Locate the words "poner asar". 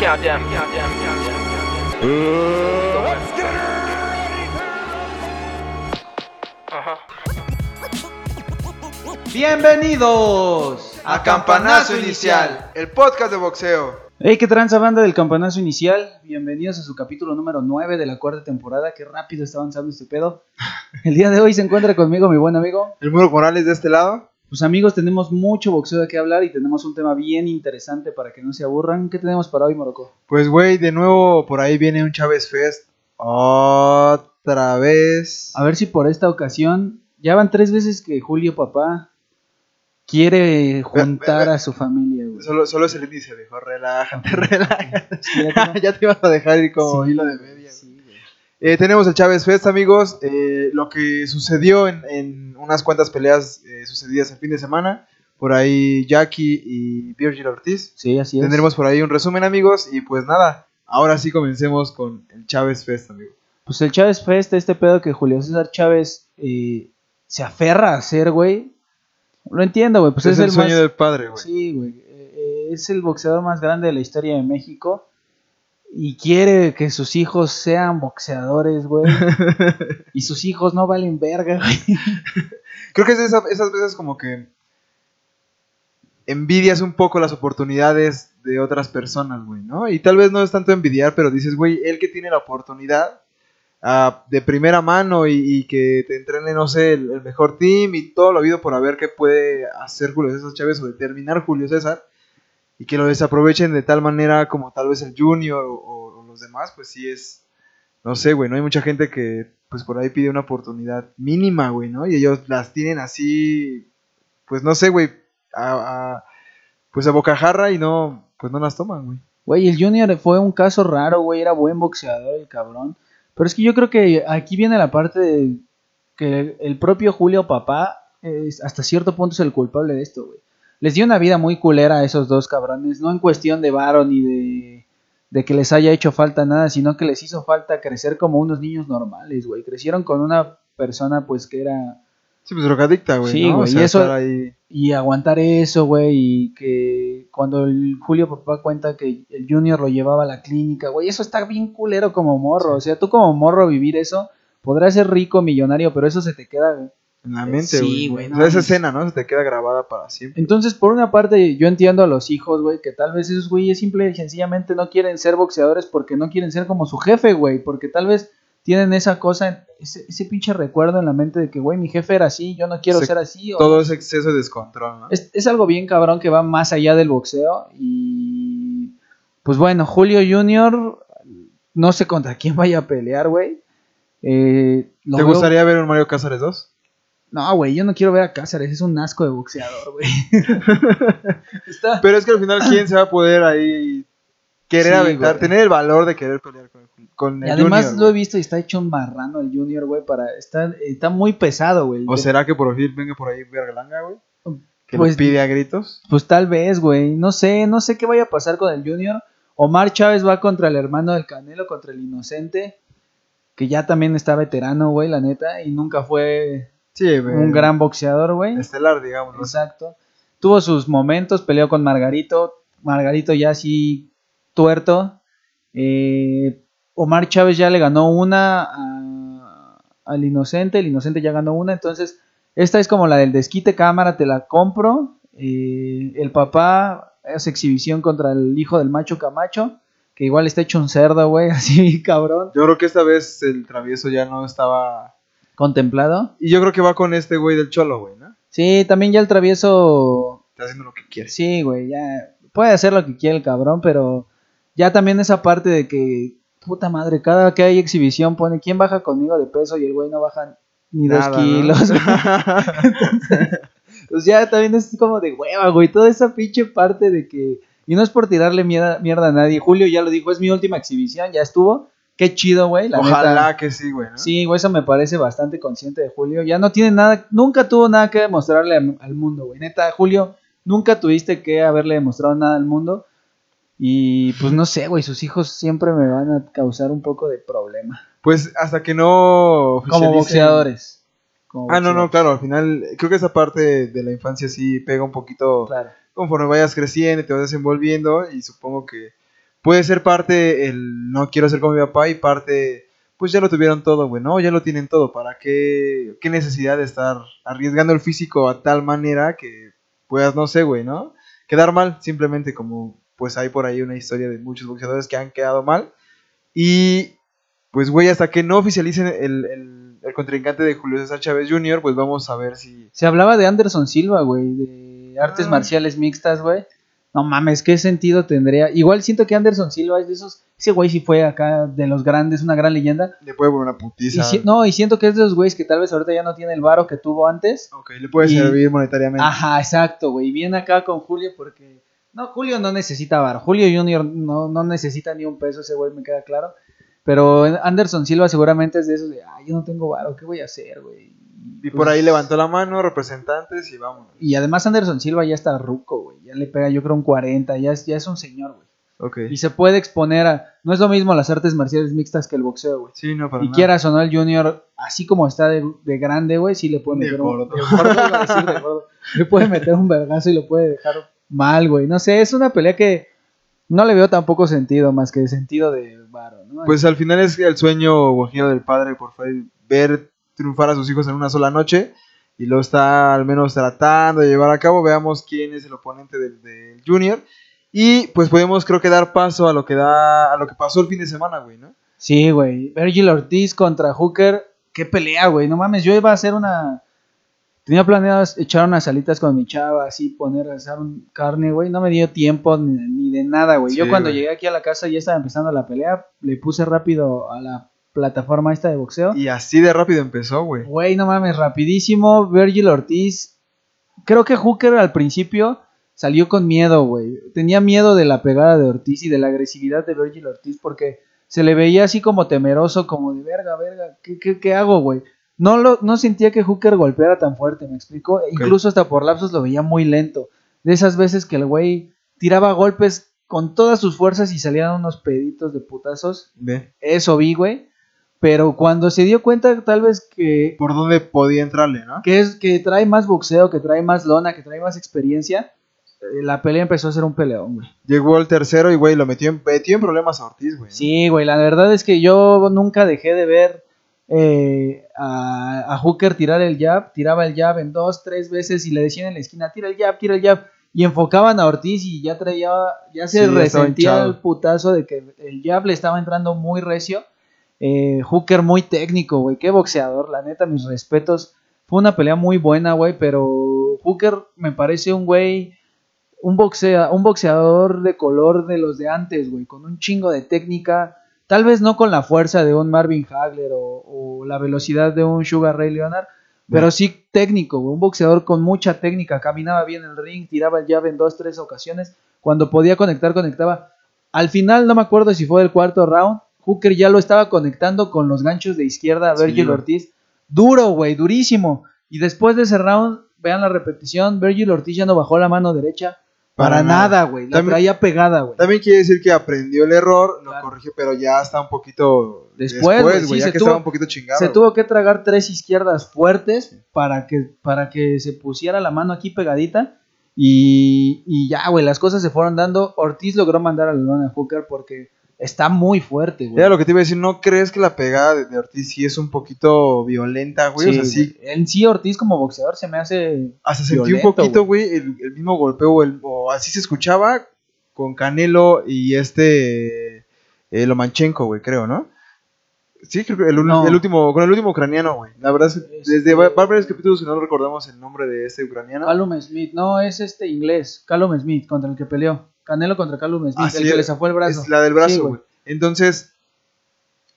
400.08-400.78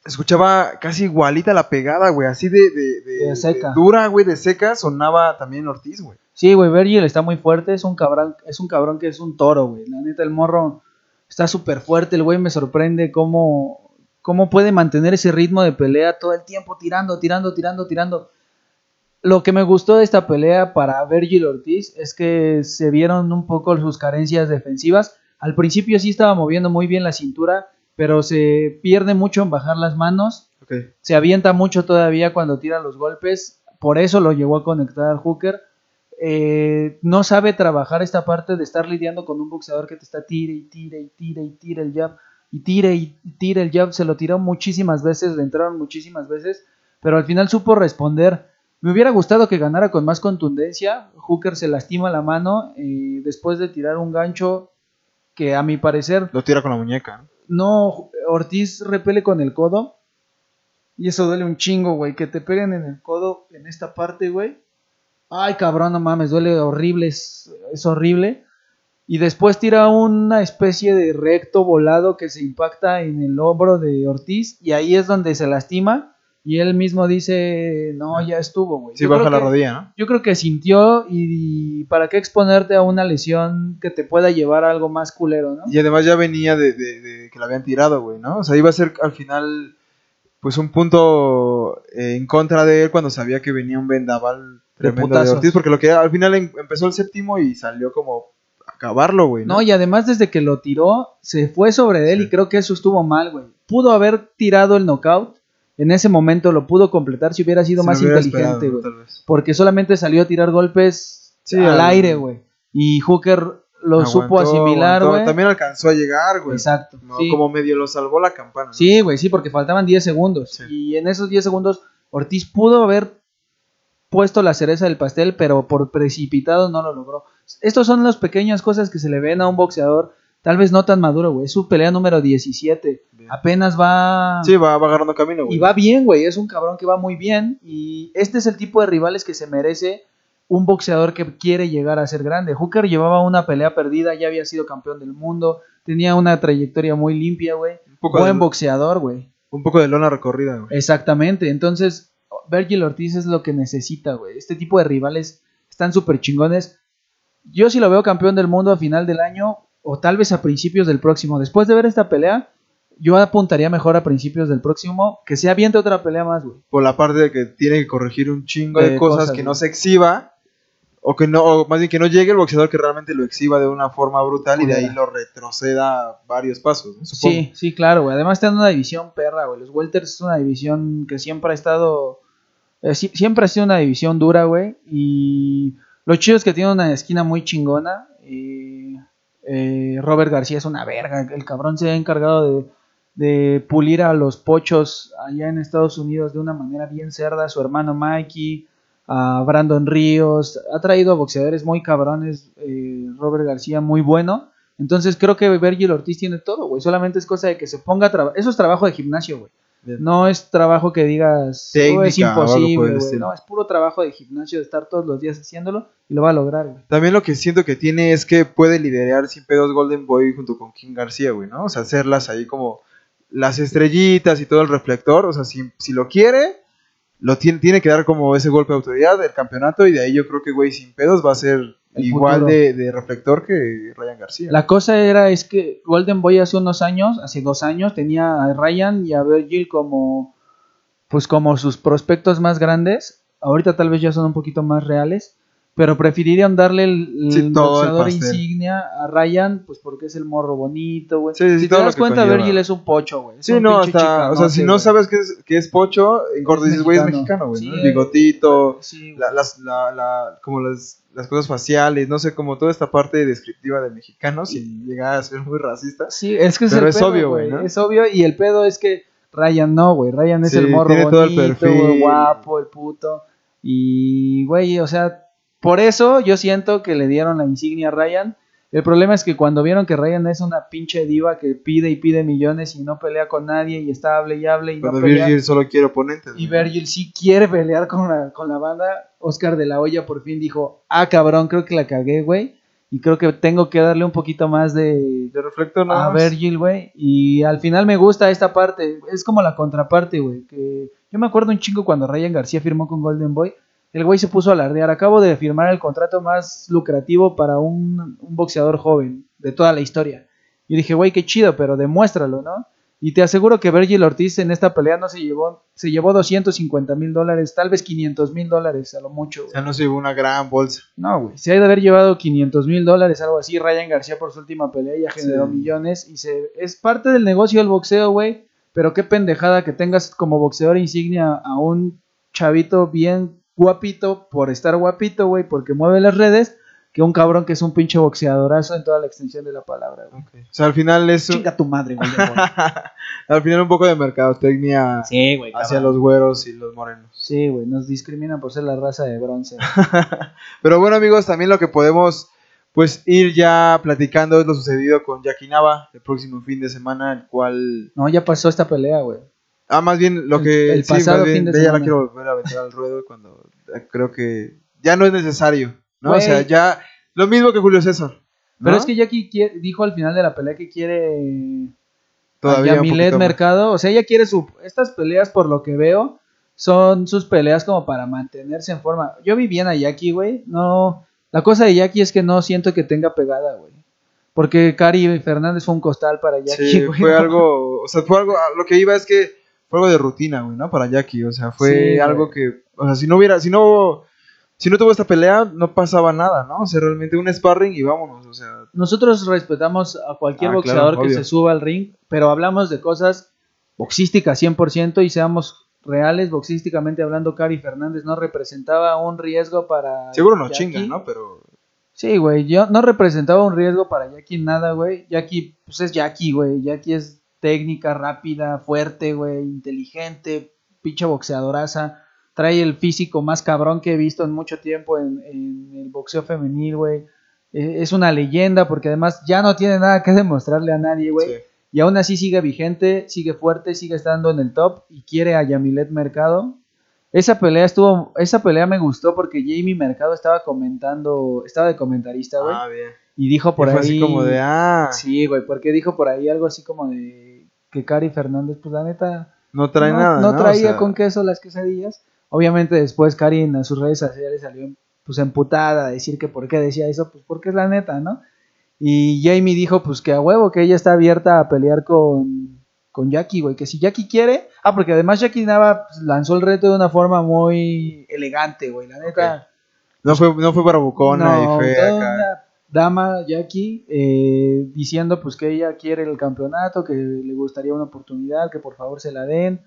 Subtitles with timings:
[0.05, 2.27] escuchaba casi igualita la pegada, güey.
[2.27, 3.71] Así de, de, de- De seca.
[3.75, 6.17] dura, güey, de seca, sonaba también Ortiz, güey.
[6.33, 9.37] Sí, güey, Virgil está muy fuerte, es un cabrón, es un cabrón que es un
[9.37, 9.85] toro, güey.
[9.87, 10.81] La neta, el morro
[11.29, 16.17] está súper fuerte, el güey me sorprende cómo, cómo puede mantener ese ritmo de pelea
[16.19, 18.29] todo el tiempo, tirando, tirando, tirando, tirando.
[19.23, 23.47] Lo que me gustó de esta pelea para Virgil Ortiz es que se vieron un
[23.47, 25.17] poco sus carencias defensivas.
[25.39, 29.77] Al principio sí estaba moviendo muy bien la cintura, pero se pierde mucho en bajar
[29.77, 30.53] las manos
[31.01, 35.61] se avienta mucho todavía cuando tira los golpes, por eso lo llegó a conectar Hooker.
[36.21, 40.25] Eh, no sabe trabajar esta parte de estar lidiando con un boxeador que te está
[40.25, 42.17] tire y tire y tire y tire el jab.
[42.51, 46.63] y tire y tire el jab, se lo tiró muchísimas veces, le entraron muchísimas veces,
[47.01, 48.52] pero al final supo responder.
[48.83, 51.07] Me hubiera gustado que ganara con más contundencia.
[51.15, 54.71] Hooker se lastima la mano eh, después de tirar un gancho
[55.35, 57.25] que a mi parecer Lo tira con la muñeca.
[57.47, 58.09] no.
[58.27, 59.95] Ortiz repele con el codo
[60.97, 64.29] y eso duele un chingo, güey, que te peguen en el codo en esta parte,
[64.29, 64.57] güey.
[65.29, 68.43] Ay, cabrón, no mames, duele horrible, es, es horrible.
[69.07, 74.07] Y después tira una especie de recto volado que se impacta en el hombro de
[74.09, 76.12] Ortiz y ahí es donde se lastima
[76.45, 78.97] y él mismo dice, no, ya estuvo, güey.
[78.97, 79.93] Sí, Yo baja la que- rodilla, ¿no?
[79.97, 84.29] Yo creo que sintió y, y para qué exponerte a una lesión que te pueda
[84.29, 85.63] llevar a algo más culero, ¿no?
[85.71, 88.39] Y además ya venía de, de- de que la habían tirado, güey, ¿no?
[88.39, 89.75] O sea, iba a ser al final,
[90.41, 95.01] pues un punto eh, en contra de él cuando sabía que venía un vendaval tremendo
[95.03, 95.35] de, putazos.
[95.35, 98.25] Ortiz, porque lo que al final em- empezó el séptimo y salió como
[98.65, 99.55] acabarlo, güey, ¿no?
[99.55, 102.25] No, y además desde que lo tiró, se fue sobre él Sí.
[102.25, 103.45] y creo que eso estuvo mal, güey.
[103.67, 105.37] Pudo haber tirado el knockout,
[105.77, 108.83] en ese momento lo pudo completar si hubiera sido Se más hubiera inteligente, güey.
[109.25, 112.41] Porque solamente salió a tirar golpes Sí, al aire, güey.
[112.71, 115.25] Y Hooker lo supo asimilar, güey.
[115.25, 116.55] También alcanzó a llegar, güey.
[116.55, 116.97] Exacto.
[117.03, 117.29] No, sí.
[117.29, 118.67] Como medio lo salvó la campana.
[118.67, 118.73] ¿no?
[118.73, 120.51] Sí, güey, sí, porque faltaban 10 segundos.
[120.51, 120.63] Sí.
[120.69, 123.21] Y en esos 10 segundos, Ortiz pudo haber
[124.09, 127.25] puesto la cereza del pastel, pero por precipitado no lo logró.
[127.61, 130.13] Estos son las pequeñas cosas que se le ven a un boxeador,
[130.43, 131.45] tal vez no tan maduro, güey.
[131.45, 133.07] Es su pelea número 17.
[133.11, 133.31] Bien.
[133.31, 134.41] Apenas va.
[134.43, 135.57] Sí, va, va agarrando camino, güey.
[135.57, 136.25] y va bien, güey.
[136.25, 137.59] Es un cabrón que va muy bien.
[137.63, 140.03] Y este es el tipo de rivales que se merece
[140.47, 142.53] un boxeador que quiere llegar a ser grande.
[142.53, 147.17] Hooker llevaba una pelea perdida, ya había sido campeón del mundo, tenía una trayectoria muy
[147.17, 147.79] limpia, güey.
[148.01, 149.31] Buen de, boxeador, güey.
[149.49, 150.77] un poco de lona recorrida, güey.
[150.77, 151.49] Exactamente.
[151.49, 152.13] Entonces,
[152.51, 154.37] Virgil Ortiz es lo que necesita, güey.
[154.37, 156.79] Este tipo de rivales están súper chingones.
[157.45, 160.41] Yo si lo veo campeón del mundo a final del año o tal vez a
[160.41, 161.37] principios del próximo.
[161.39, 162.49] Después de ver esta pelea,
[162.99, 166.57] yo apuntaría mejor a principios del próximo que se aviente otra pelea más, güey.
[166.69, 169.37] Por la parte de que tiene que corregir un chingo de, De cosas, cosas, que
[169.37, 169.45] güey.
[169.45, 170.31] no se exhiba.
[171.05, 173.59] O que no, o más bien que no llegue el boxeador que realmente lo exhiba
[173.59, 177.03] de una forma brutal y de ahí lo retroceda varios pasos, ¿no?
[177.05, 178.15] Sí, sí, claro, güey.
[178.15, 179.59] Además está en una división perra, güey.
[179.59, 182.21] Los welters es una división que siempre ha estado...
[182.81, 184.77] eh, si- siempre ha sido una división dura, güey.
[184.89, 185.75] Y
[186.05, 188.07] lo chido es que tiene una esquina muy chingona.
[188.25, 188.82] Y
[189.45, 191.27] eh, Robert García es una verga.
[191.33, 192.65] El cabrón se ha encargado
[193.15, 197.49] de, pulir a los pochos allá en Estados Unidos de una manera bien cerda.
[197.49, 198.67] Su hermano Mikey,
[199.07, 200.59] a Brandon Ríos.
[200.73, 202.51] Ha traído a boxeadores muy cabrones.
[202.57, 204.49] eh, Robert García muy bueno.
[204.79, 206.81] Entonces creo que Virgil Ortiz tiene todo, güey.
[206.81, 208.39] Solamente es cosa de que se ponga a trabajar.
[208.39, 209.51] Eso es trabajo de gimnasio, güey.
[209.85, 213.19] No es trabajo que digas, Técnica "Oh, es algo por imposible, güey.
[213.19, 216.29] No, es puro trabajo de gimnasio, de estar todos los días haciéndolo y lo va
[216.29, 216.83] a lograr, güey.
[216.87, 220.57] También lo que siento que tiene es que puede liderar sin pedos Golden Boy junto
[220.57, 221.65] con King García, güey, ¿no?
[221.65, 222.79] O sea, hacerlas ahí como
[223.29, 225.25] las estrellitas y todo el reflector.
[225.25, 226.61] O sea, si, si lo quiere,
[227.19, 230.13] lo tiene, tiene que dar como ese golpe de autoridad del campeonato y de ahí
[230.13, 234.19] yo creo que, güey, sin pedos va a ser igual de, de reflector que Ryan
[234.19, 234.51] García.
[234.51, 238.53] La cosa era es que Golden Boy hace unos años, hace dos años, tenía a
[238.53, 240.35] Ryan y a Virgil como,
[241.07, 243.23] pues como sus prospectos más grandes.
[243.41, 245.37] Ahorita tal vez ya son un poquito más reales,
[245.75, 250.55] pero preferirían darle el, Sí, el boxeador insignia a Ryan, pues porque es el morro
[250.55, 251.35] bonito, güey.
[251.35, 252.25] Sí, sí, si te das cuenta.
[252.25, 253.37] Virgil es un pocho, güey.
[253.39, 256.65] Sí, no, hasta, o sea, si no sabes que es, que es pocho, en corto
[256.65, 257.47] Es dices, güey, es mexicano.
[257.47, 257.67] güey.
[257.67, 258.79] El bigotito,
[259.17, 263.25] la- las, la, la- como las, las cosas faciales, no sé, como toda esta parte
[263.25, 266.05] descriptiva del mexicano, sin llegar a ser muy racista.
[266.09, 267.61] Sí, es que es Pero el es pedo, obvio, güey, ¿no?
[267.61, 270.11] Es obvio y el pedo es que Ryan no, güey.
[270.11, 271.81] Ryan es el morro tiene todo el bonito, perfil.
[271.81, 273.23] güey, guapo, el puto.
[273.61, 275.22] Y, güey, o sea,
[275.63, 278.35] por eso yo siento que le dieron la insignia a Ryan.
[278.73, 281.95] El problema es que cuando vieron que Ryan es una pinche diva que pide y
[281.95, 284.99] pide millones y no pelea con nadie y está hable y hable y no Cuando
[284.99, 285.27] pelea.
[285.27, 286.33] Virgil solo quiere oponentes.
[286.35, 286.47] Y.
[286.47, 289.11] Virgil sí quiere pelear con la, con la banda.
[289.19, 292.59] Oscar de la Hoya por fin dijo, ah, cabrón, creo que la cagué, güey.
[292.91, 296.29] Y creo que tengo que darle un poquito más de, De reflector nada a más.
[296.29, 296.91] Virgil, güey.
[296.93, 298.99] Y al final me gusta esta parte.
[299.13, 300.41] Es como la contraparte, güey.
[300.45, 303.53] Que yo me acuerdo un chingo cuando Ryan García firmó con Golden Boy.
[303.93, 304.89] El güey se puso a alardear.
[304.89, 309.81] Acabo de firmar el contrato más lucrativo para un, un boxeador joven de toda la
[309.81, 310.27] historia.
[310.67, 312.65] Y dije, güey, qué chido, pero demuéstralo, ¿no?
[312.99, 316.95] Y te aseguro que Virgil Ortiz en esta pelea no se llevó, se llevó 250
[316.95, 319.45] mil dólares, tal vez 500 mil dólares a lo mucho.
[319.45, 320.83] O sea, no se llevó una gran bolsa.
[320.95, 321.37] No, güey.
[321.37, 323.59] Se ha de haber llevado 500 mil dólares, algo así.
[323.59, 325.51] Ryan García por su última pelea ya generó Sí.
[325.51, 326.09] millones.
[326.09, 328.47] Y se es parte del negocio del boxeo, güey.
[328.71, 334.75] Pero qué pendejada que tengas como boxeador insignia a un chavito bien guapito por estar
[334.77, 336.57] guapito, güey, porque mueve las redes.
[336.91, 340.03] que un cabrón que es un pinche boxeadorazo en toda la extensión de la palabra,
[340.11, 340.23] güey.
[340.43, 342.07] O sea, al final es un- Chinga tu madre, güey.
[343.27, 345.51] al final un poco de mercadotecnia sí, güey.
[345.55, 347.09] hacia los güeros y los morenos.
[347.13, 349.57] Sí, güey, nos discriminan por ser la raza de bronce.
[350.61, 352.29] Pero bueno, amigos, también lo que podemos
[352.73, 357.13] pues ir ya platicando es lo sucedido con Jackie Nava el próximo fin de semana,
[357.13, 359.19] el cual No, ya pasó esta pelea, güey.
[359.77, 361.83] Ah más bien lo El- que el sí, pasado bien, fin de ya la semana.
[361.83, 366.11] quiero volver a aventar al ruedo cuando eh, creo que ya no es necesario, ¿no?
[366.13, 366.79] O sea, ya
[367.15, 368.11] lo mismo que Julio César.
[368.59, 368.65] ¿no?
[368.65, 371.67] Pero es que Jackie quiere- dijo al final de la pelea que quiere
[372.39, 373.15] todavía Yamilet.
[373.15, 373.71] Mercado.
[373.71, 374.47] O sea, ella quiere su.
[374.63, 376.19] Estas peleas, por lo que veo,
[376.55, 379.13] son sus peleas como para mantenerse en forma.
[379.25, 380.43] Yo vi bien a Jackie, güey.
[380.47, 381.05] No.
[381.31, 383.73] La cosa de Jackie es que no siento que tenga pegada, güey.
[384.33, 386.99] Porque Cari Fernández fue un costal para Jackie, Sí, güey.
[386.99, 389.29] fue algo, o sea, fue algo, lo que iba es que
[389.73, 390.69] fue algo de rutina, güey, ¿no?
[390.69, 394.03] Para Jackie, o sea, fue Sí, algo que, o sea, si no hubiera, si no,
[394.57, 396.59] si no tuvo esta pelea, no pasaba nada, ¿no?
[396.59, 400.93] O sea, realmente un sparring y vámonos, o sea, Nosotros respetamos a cualquier Ah, boxeador
[400.93, 403.33] claro, que se suba al ring, pero hablamos de cosas
[403.75, 410.13] boxísticas 100% y seamos reales, boxísticamente hablando, Cari Fernández no representaba un riesgo para...
[410.13, 410.65] seguro nos Jackie.
[410.65, 411.03] chingan, ¿no?
[411.03, 411.41] Pero,
[411.95, 415.07] Sí, güey, yo no representaba un riesgo para Jackie nada, güey.
[415.09, 416.61] Jackie, pues es Jackie, güey.
[416.61, 421.99] Jackie es técnica, rápida, fuerte, güey, inteligente, pinche boxeadoraza.
[422.33, 426.23] Trae el físico más cabrón que he visto en mucho tiempo en, en el boxeo
[426.23, 427.05] femenil, güey.
[427.51, 431.27] Eh, Es una leyenda porque además ya no tiene nada que demostrarle a nadie, güey.
[431.27, 431.33] sí.
[431.75, 435.41] Y aún así sigue vigente, sigue fuerte, sigue estando en el top y quiere a
[435.43, 436.55] Yamilet Mercado.
[437.11, 442.39] Esa pelea estuvo, esa pelea me gustó porque Jamie Mercado estaba comentando, estaba de comentarista,
[442.41, 442.89] güey, Ah, bien.
[443.17, 446.09] y dijo por Y fue ahí, así como de, ah, sí, güey, porque dijo por
[446.09, 447.32] ahí algo así como de
[447.73, 450.93] que Cari Fernández, pues la neta, no trae no, nada, no traía O sea, con
[450.93, 452.03] queso las quesadillas.
[452.29, 454.69] Obviamente después Cari en sus redes sociales salió
[455.03, 458.21] pues emputada a decir que por qué decía eso, pues porque es la neta, ¿no?
[458.79, 463.11] Y Jamie dijo pues que a huevo, que ella está abierta a pelear con, con
[463.11, 466.69] Jackie, güey, que si Jackie quiere, ah, porque además Jackie Nava pues, lanzó el reto
[466.69, 469.47] de una forma muy elegante, güey, la neta.
[470.03, 471.95] no fue, no fue bravucona No, y fue acá.
[471.95, 472.42] una
[472.73, 478.49] dama Jackie eh, diciendo pues que ella quiere el campeonato, que le gustaría una oportunidad,
[478.51, 479.61] que por favor se la den.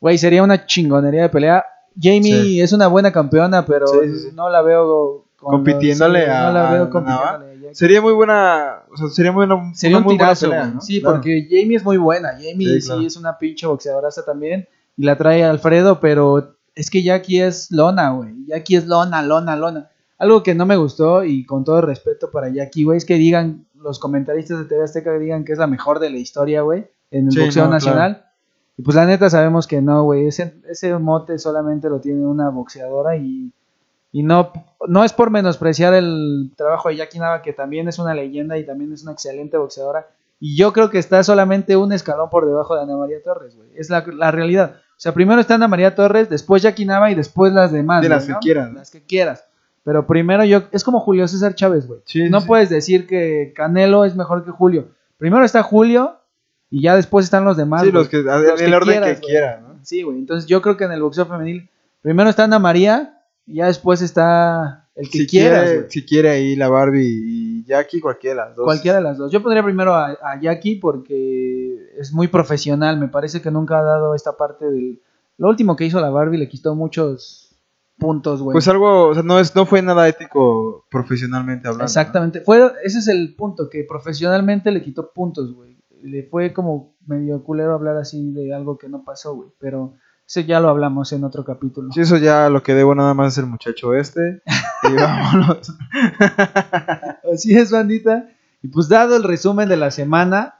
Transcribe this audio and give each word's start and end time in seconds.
Güey, 0.00 0.18
sería 0.18 0.42
una 0.42 0.66
chingonería 0.66 1.22
de 1.22 1.28
pelea. 1.28 1.64
Jamie 2.00 2.22
Sí. 2.42 2.60
es 2.60 2.72
una 2.72 2.88
buena 2.88 3.12
campeona, 3.12 3.64
pero 3.64 3.86
Sí, 3.86 3.98
sí, 4.08 4.18
sí. 4.18 4.28
no 4.34 4.48
la 4.50 4.60
veo 4.62 5.24
Compitiéndole 5.36 6.28
a- 6.30 6.46
no 6.46 6.52
la 6.52 6.72
veo 6.72 6.90
compitiéndole 6.90 7.68
a. 7.68 7.74
Sería 7.74 8.00
muy 8.02 8.12
buena, 8.12 8.82
o 8.92 8.96
sea, 8.96 9.08
sería 9.08 9.32
muy 9.32 9.46
buena, 9.46 9.72
Sería 9.74 9.96
una 9.96 10.04
un 10.04 10.04
muy 10.04 10.16
buena 10.16 10.24
tirazo, 10.34 10.46
pelea, 10.48 10.62
güey. 10.64 10.74
¿no? 10.74 10.80
Sí, 10.80 11.00
Claro. 11.00 11.16
porque 11.16 11.46
Jamie 11.48 11.76
es 11.76 11.84
muy 11.84 11.96
buena. 11.96 12.30
Jamie 12.32 12.66
Sí, 12.68 12.80
sí, 12.80 12.86
claro. 12.88 13.02
es 13.02 13.16
una 13.16 13.38
pinche 13.38 13.66
boxeadoraza 13.66 14.24
también. 14.24 14.66
Y 14.96 15.04
la 15.04 15.16
trae 15.16 15.42
Alfredo, 15.44 16.00
pero 16.00 16.56
es 16.74 16.90
que 16.90 17.02
Jackie 17.02 17.40
es 17.40 17.70
lona, 17.70 18.10
güey. 18.10 18.34
Jackie 18.46 18.76
es 18.76 18.86
lona, 18.86 19.22
lona, 19.22 19.56
lona. 19.56 19.90
Algo 20.22 20.44
que 20.44 20.54
no 20.54 20.66
me 20.66 20.76
gustó, 20.76 21.24
y 21.24 21.44
con 21.44 21.64
todo 21.64 21.80
respeto 21.80 22.30
para 22.30 22.48
Jackie, 22.48 22.84
güey, 22.84 22.96
es 22.96 23.04
que 23.04 23.14
digan, 23.14 23.66
los 23.74 23.98
comentaristas 23.98 24.60
de 24.60 24.64
TV 24.66 24.84
Azteca 24.84 25.18
digan 25.18 25.44
que 25.44 25.52
es 25.52 25.58
la 25.58 25.66
mejor 25.66 25.98
de 25.98 26.10
la 26.10 26.18
historia, 26.18 26.62
güey, 26.62 26.86
en 27.10 27.26
el 27.26 27.32
Sí, 27.32 27.40
boxeo 27.40 27.64
no, 27.64 27.70
nacional. 27.72 28.26
Y 28.78 28.82
pues 28.82 28.94
la 28.94 29.04
neta 29.04 29.28
sabemos 29.28 29.66
que 29.66 29.82
no, 29.82 30.04
güey. 30.04 30.28
Ese, 30.28 30.54
ese 30.68 30.96
mote 30.96 31.40
solamente 31.40 31.88
lo 31.90 32.00
tiene 32.00 32.24
una 32.24 32.50
boxeadora 32.50 33.16
y, 33.16 33.50
y 34.12 34.22
no, 34.22 34.52
no 34.86 35.02
es 35.02 35.12
por 35.12 35.30
menospreciar 35.30 35.92
el 35.92 36.52
trabajo 36.56 36.88
de 36.88 36.96
Jackie 36.98 37.18
Nava, 37.18 37.42
que 37.42 37.52
también 37.52 37.88
es 37.88 37.98
una 37.98 38.14
leyenda 38.14 38.56
y 38.58 38.64
también 38.64 38.92
es 38.92 39.02
una 39.02 39.12
excelente 39.12 39.56
boxeadora. 39.56 40.06
Y 40.38 40.56
yo 40.56 40.72
creo 40.72 40.88
que 40.88 40.98
está 41.00 41.24
solamente 41.24 41.76
un 41.76 41.92
escalón 41.92 42.30
por 42.30 42.46
debajo 42.46 42.76
de 42.76 42.82
Ana 42.82 42.96
María 42.96 43.20
Torres, 43.24 43.56
güey. 43.56 43.70
Es 43.74 43.90
la, 43.90 44.04
la 44.06 44.30
realidad. 44.30 44.76
O 44.96 45.00
sea, 45.02 45.12
primero 45.12 45.40
está 45.40 45.56
Ana 45.56 45.66
María 45.66 45.96
Torres, 45.96 46.30
después 46.30 46.62
Jackie 46.62 46.84
Nava 46.86 47.10
y 47.10 47.16
después 47.16 47.52
las 47.52 47.72
demás. 47.72 48.00
Güey, 48.02 48.10
las 48.10 48.26
que 48.26 48.34
quieras. 48.40 48.72
Las 48.72 48.90
que 48.92 49.02
quieras. 49.02 49.44
Pero 49.84 50.06
primero 50.06 50.44
yo, 50.44 50.62
es 50.70 50.84
como 50.84 51.00
Julio 51.00 51.26
César 51.26 51.54
Chávez, 51.54 51.86
güey. 51.86 52.00
Sí, 52.04 52.28
no 52.30 52.40
sí. 52.40 52.46
puedes 52.46 52.70
decir 52.70 53.06
que 53.06 53.52
Canelo 53.54 54.04
es 54.04 54.14
mejor 54.14 54.44
que 54.44 54.50
Julio. 54.52 54.88
Primero 55.18 55.44
está 55.44 55.62
Julio 55.62 56.18
y 56.70 56.82
ya 56.82 56.94
después 56.96 57.24
están 57.24 57.44
los 57.44 57.56
demás. 57.56 57.82
Sí, 57.82 57.90
los 57.90 58.08
que, 58.08 58.18
en 58.18 58.26
Los 58.26 58.60
el 58.60 58.70
que 58.70 58.76
orden 58.76 59.00
quieras, 59.00 59.08
que 59.08 59.20
güey. 59.20 59.30
quiera, 59.32 59.60
¿no? 59.60 59.78
Sí, 59.82 60.02
güey. 60.02 60.18
Entonces 60.18 60.48
yo 60.48 60.62
creo 60.62 60.76
que 60.76 60.84
en 60.84 60.92
el 60.92 61.02
boxeo 61.02 61.26
femenil 61.26 61.68
primero 62.00 62.30
está 62.30 62.44
Ana 62.44 62.58
María 62.60 63.22
y 63.46 63.56
ya 63.56 63.66
después 63.66 64.02
está 64.02 64.88
el 64.94 65.10
que 65.10 65.18
si 65.18 65.26
quieras, 65.26 65.64
quiere, 65.70 65.90
si 65.90 66.04
quiere 66.04 66.30
ahí 66.30 66.54
la 66.56 66.68
Barbie 66.68 67.22
y 67.24 67.64
Jackie, 67.64 68.00
cualquiera 68.00 68.42
de 68.42 68.48
las 68.48 68.56
dos. 68.56 68.64
Cualquiera 68.66 68.98
de 68.98 69.04
las 69.04 69.18
dos. 69.18 69.32
Yo 69.32 69.42
pondría 69.42 69.64
primero 69.64 69.94
a, 69.94 70.10
a 70.22 70.40
Jackie 70.40 70.76
porque 70.76 71.76
es 71.98 72.12
muy 72.12 72.28
profesional. 72.28 72.98
Me 72.98 73.08
parece 73.08 73.40
que 73.42 73.50
nunca 73.50 73.78
ha 73.78 73.82
dado 73.82 74.14
esta 74.14 74.36
parte 74.36 74.64
del... 74.70 75.00
Lo 75.38 75.48
último 75.48 75.74
que 75.76 75.84
hizo 75.86 76.00
la 76.00 76.10
Barbie 76.10 76.38
le 76.38 76.48
quitó 76.48 76.74
muchos 76.74 77.41
puntos, 77.98 78.42
güey. 78.42 78.54
Pues 78.54 78.68
algo, 78.68 79.08
o 79.08 79.14
sea, 79.14 79.22
no, 79.22 79.38
es, 79.38 79.54
no 79.54 79.66
fue 79.66 79.82
nada 79.82 80.08
ético 80.08 80.86
profesionalmente 80.90 81.68
hablando. 81.68 81.84
¿no? 81.84 81.86
Exactamente. 81.86 82.40
Fue, 82.40 82.72
ese 82.84 82.98
es 82.98 83.08
el 83.08 83.34
punto, 83.34 83.68
que 83.70 83.84
profesionalmente 83.84 84.70
le 84.70 84.82
quitó 84.82 85.12
puntos, 85.12 85.54
güey. 85.54 85.78
Le 86.02 86.24
fue 86.24 86.52
como 86.52 86.96
medio 87.06 87.42
culero 87.44 87.74
hablar 87.74 87.96
así 87.96 88.32
de 88.32 88.52
algo 88.54 88.76
que 88.76 88.88
no 88.88 89.04
pasó, 89.04 89.34
güey. 89.34 89.50
Pero 89.58 89.94
eso 90.26 90.40
ya 90.40 90.60
lo 90.60 90.68
hablamos 90.68 91.12
en 91.12 91.24
otro 91.24 91.44
capítulo. 91.44 91.92
Sí, 91.92 92.00
eso 92.00 92.16
ya 92.16 92.48
lo 92.48 92.62
que 92.62 92.74
debo 92.74 92.94
nada 92.94 93.14
más 93.14 93.32
es 93.32 93.38
el 93.38 93.46
muchacho 93.46 93.94
este. 93.94 94.42
Y 94.82 94.94
vámonos. 94.96 95.74
Así 97.32 97.56
es, 97.56 97.70
bandita. 97.70 98.28
Y 98.62 98.68
pues 98.68 98.88
dado 98.88 99.16
el 99.16 99.24
resumen 99.24 99.68
de 99.68 99.76
la 99.76 99.90
semana, 99.90 100.54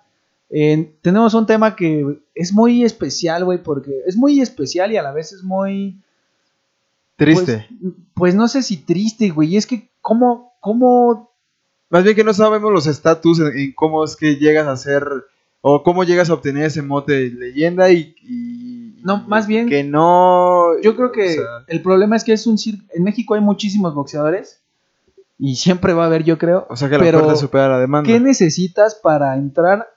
eh, 0.51 0.95
tenemos 1.01 1.35
un 1.35 1.47
tema 1.47 1.77
que 1.77 2.21
es 2.35 2.53
muy 2.53 2.85
especial, 2.85 3.45
güey, 3.45 3.63
porque 3.63 4.03
es 4.07 4.17
muy 4.17 4.41
especial 4.41 4.93
y 4.93 4.97
a 4.97 5.03
la 5.03 5.13
vez 5.13 5.33
es 5.33 5.43
muy... 5.43 6.02
Triste. 7.17 7.67
Pues, 7.81 7.93
pues 8.15 8.35
no 8.35 8.49
sé 8.49 8.63
si 8.63 8.79
triste, 8.79 9.31
güey. 9.31 9.57
Es 9.57 9.67
que 9.67 9.91
cómo, 10.01 10.55
cómo... 10.61 11.31
Más 11.91 12.05
bien 12.05 12.17
que 12.17 12.25
no 12.25 12.33
sabemos 12.35 12.73
los 12.73 12.87
estatus 12.87 13.39
en, 13.41 13.57
en 13.59 13.73
cómo 13.73 14.03
es 14.05 14.17
que 14.17 14.37
llegas 14.37 14.67
a 14.67 14.77
ser 14.77 15.07
o 15.61 15.83
cómo 15.83 16.05
llegas 16.05 16.31
a 16.31 16.35
obtener 16.35 16.65
ese 16.65 16.83
mote 16.83 17.13
de 17.13 17.31
leyenda 17.31 17.91
y, 17.91 18.15
y- 18.23 19.01
No, 19.05 19.25
más 19.29 19.47
bien- 19.47 19.69
que 19.69 19.85
no 19.85 20.81
Yo 20.81 20.97
creo 20.97 21.13
que 21.13 21.25
o 21.25 21.33
sea, 21.33 21.65
el 21.69 21.83
problema 21.83 22.17
es 22.17 22.25
que 22.25 22.33
es 22.33 22.47
un 22.47 22.57
En 22.95 23.05
México 23.05 23.35
hay 23.35 23.41
muchísimos 23.41 23.95
boxeadores 23.95 24.61
y 25.39 25.57
siempre 25.57 25.93
va 25.93 26.05
a 26.05 26.07
haber, 26.07 26.25
yo 26.25 26.39
creo. 26.39 26.67
o 26.71 26.77
sea 26.77 26.89
que 26.89 26.99
la 26.99 27.05
pero 27.05 27.19
oferta 27.19 27.37
supera 27.37 27.69
la 27.69 27.79
demanda 27.79 28.07
¿Qué 28.07 28.21
necesitas 28.21 28.95
para 28.95 29.35
entrar 29.37 29.89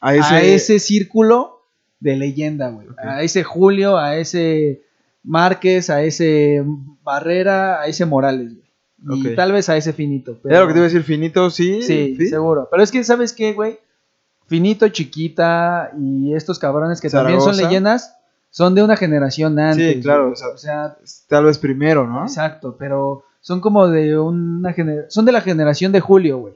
a 0.00 0.14
ese, 0.14 0.34
a 0.34 0.42
ese 0.42 0.78
círculo 0.80 1.62
de 2.00 2.16
leyenda, 2.16 2.70
güey. 2.70 2.86
A 2.98 3.22
ese 3.22 3.42
Julio, 3.42 3.96
a 3.96 4.16
ese 4.16 4.82
Márquez, 5.28 5.90
a 5.90 6.02
ese 6.02 6.64
Barrera, 7.02 7.80
a 7.80 7.86
ese 7.86 8.06
Morales, 8.06 8.54
güey. 8.54 8.68
Y 9.32 9.36
tal 9.36 9.52
vez 9.52 9.68
a 9.68 9.76
ese 9.76 9.92
Finito. 9.92 10.38
pero- 10.42 10.54
era 10.54 10.62
lo 10.62 10.66
que 10.68 10.72
te 10.72 10.78
iba 10.80 10.86
a 10.86 10.88
decir 10.88 11.04
finito 11.04 11.50
sí 11.50 11.82
Sí, 11.82 12.16
sí. 12.16 12.26
seguro. 12.26 12.66
Pero 12.70 12.82
es 12.82 12.90
que, 12.90 13.04
¿sabes 13.04 13.32
qué, 13.32 13.52
güey? 13.52 13.78
Finito, 14.46 14.88
Chiquita 14.88 15.92
y 15.96 16.34
estos 16.34 16.58
cabrones 16.58 17.00
que 17.00 17.08
también 17.10 17.40
son 17.40 17.56
leyendas 17.56 18.16
son 18.50 18.74
de 18.74 18.82
una 18.82 18.96
generación 18.96 19.58
antes. 19.58 19.96
Sí, 19.96 20.00
claro, 20.00 20.32
o 20.32 20.34
sea, 20.36 20.48
o 20.48 20.56
sea 20.58 20.96
tal 21.28 21.44
vez 21.44 21.58
primero 21.58 22.06
no 22.06 22.22
exacto, 22.22 22.76
pero 22.78 23.24
Son 23.40 23.60
como 23.60 23.86
de 23.88 24.18
una 24.18 24.72
generación. 24.72 25.10
Son 25.10 25.24
de 25.24 25.32
la 25.32 25.40
generación 25.42 25.92
de 25.92 26.00
Julio, 26.00 26.38
güey. 26.38 26.54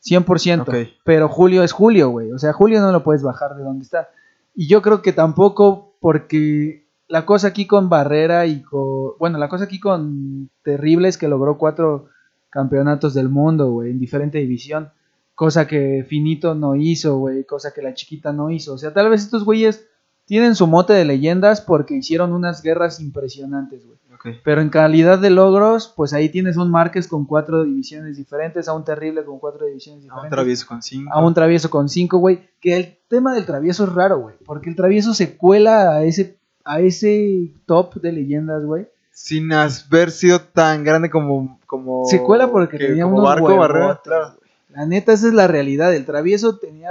100%. 0.00 0.62
Ok. 0.62 0.74
Pero 1.04 1.28
Julio 1.28 1.62
es 1.64 1.72
Julio, 1.72 2.10
güey. 2.10 2.30
O 2.32 2.38
sea, 2.38 2.52
Julio 2.52 2.80
no 2.80 2.92
lo 2.92 3.02
puedes 3.02 3.22
bajar 3.22 3.56
de 3.56 3.64
donde 3.64 3.82
está. 3.84 4.08
Y 4.54 4.68
yo 4.68 4.80
creo 4.80 5.02
que 5.02 5.12
tampoco 5.12 5.94
porque 6.00 6.83
la 7.08 7.26
cosa 7.26 7.48
aquí 7.48 7.66
con 7.66 7.88
Barrera 7.88 8.46
y 8.46 8.62
con... 8.62 9.12
Bueno, 9.18 9.38
la 9.38 9.48
cosa 9.48 9.64
aquí 9.64 9.78
con 9.80 10.50
Terrible 10.62 11.08
es 11.08 11.18
que 11.18 11.28
logró 11.28 11.58
cuatro 11.58 12.08
campeonatos 12.50 13.14
del 13.14 13.28
mundo, 13.28 13.70
güey, 13.72 13.90
en 13.90 13.98
diferente 13.98 14.38
división. 14.38 14.90
Cosa 15.34 15.66
que 15.66 16.06
Finito 16.08 16.54
no 16.54 16.76
hizo, 16.76 17.18
güey. 17.18 17.44
Cosa 17.44 17.72
que 17.74 17.82
la 17.82 17.94
chiquita 17.94 18.32
no 18.32 18.50
hizo. 18.50 18.74
O 18.74 18.78
sea, 18.78 18.92
tal 18.92 19.10
vez 19.10 19.22
estos 19.22 19.44
güeyes 19.44 19.86
tienen 20.26 20.54
su 20.54 20.66
mote 20.66 20.92
de 20.92 21.04
leyendas 21.04 21.60
porque 21.60 21.94
hicieron 21.94 22.32
unas 22.32 22.62
guerras 22.62 23.00
impresionantes, 23.00 23.84
güey. 23.84 23.98
Ok. 24.14 24.40
Pero 24.44 24.60
en 24.60 24.70
calidad 24.70 25.18
de 25.18 25.30
logros, 25.30 25.92
pues 25.94 26.12
ahí 26.12 26.28
tienes 26.28 26.56
un 26.56 26.70
Márquez 26.70 27.08
con 27.08 27.26
cuatro 27.26 27.64
divisiones 27.64 28.16
diferentes, 28.16 28.68
a 28.68 28.72
un 28.72 28.84
Terrible 28.84 29.24
con 29.24 29.40
cuatro 29.40 29.66
divisiones 29.66 30.02
A 30.02 30.04
diferentes 30.04 30.24
un 30.24 30.30
travieso 30.30 30.66
con 30.66 30.82
cinco. 30.82 31.10
a 31.12 31.20
un 31.26 31.34
travieso 31.34 31.70
con 31.70 31.88
5, 31.88 32.18
güey. 32.18 32.48
Que 32.60 32.76
el 32.76 32.98
tema 33.08 33.34
del 33.34 33.44
travieso 33.44 33.84
es 33.84 33.92
raro, 33.92 34.20
güey. 34.20 34.36
Porque 34.46 34.70
el 34.70 34.76
travieso 34.76 35.12
se 35.12 35.36
cuela 35.36 35.96
a 35.96 36.04
ese, 36.04 36.38
a 36.64 36.80
ese 36.80 37.50
top 37.66 37.94
de 37.96 38.12
leyendas, 38.12 38.64
güey. 38.64 38.86
Sin 39.12 39.52
haber 39.52 40.10
sido 40.10 40.40
tan 40.40 40.82
grande 40.84 41.08
como. 41.10 41.58
como 41.66 42.04
Se 42.06 42.22
cuela 42.22 42.50
porque 42.50 42.78
que- 42.78 42.86
tenía 42.86 43.04
como 43.04 43.16
unos 43.18 43.28
Barco 43.28 43.44
huevotes, 43.46 43.68
Barrera, 43.72 44.00
claro. 44.02 44.34
La 44.70 44.86
neta, 44.86 45.12
esa 45.12 45.28
es 45.28 45.34
la 45.34 45.46
realidad. 45.46 45.94
El 45.94 46.04
travieso 46.04 46.56
tenía 46.58 46.90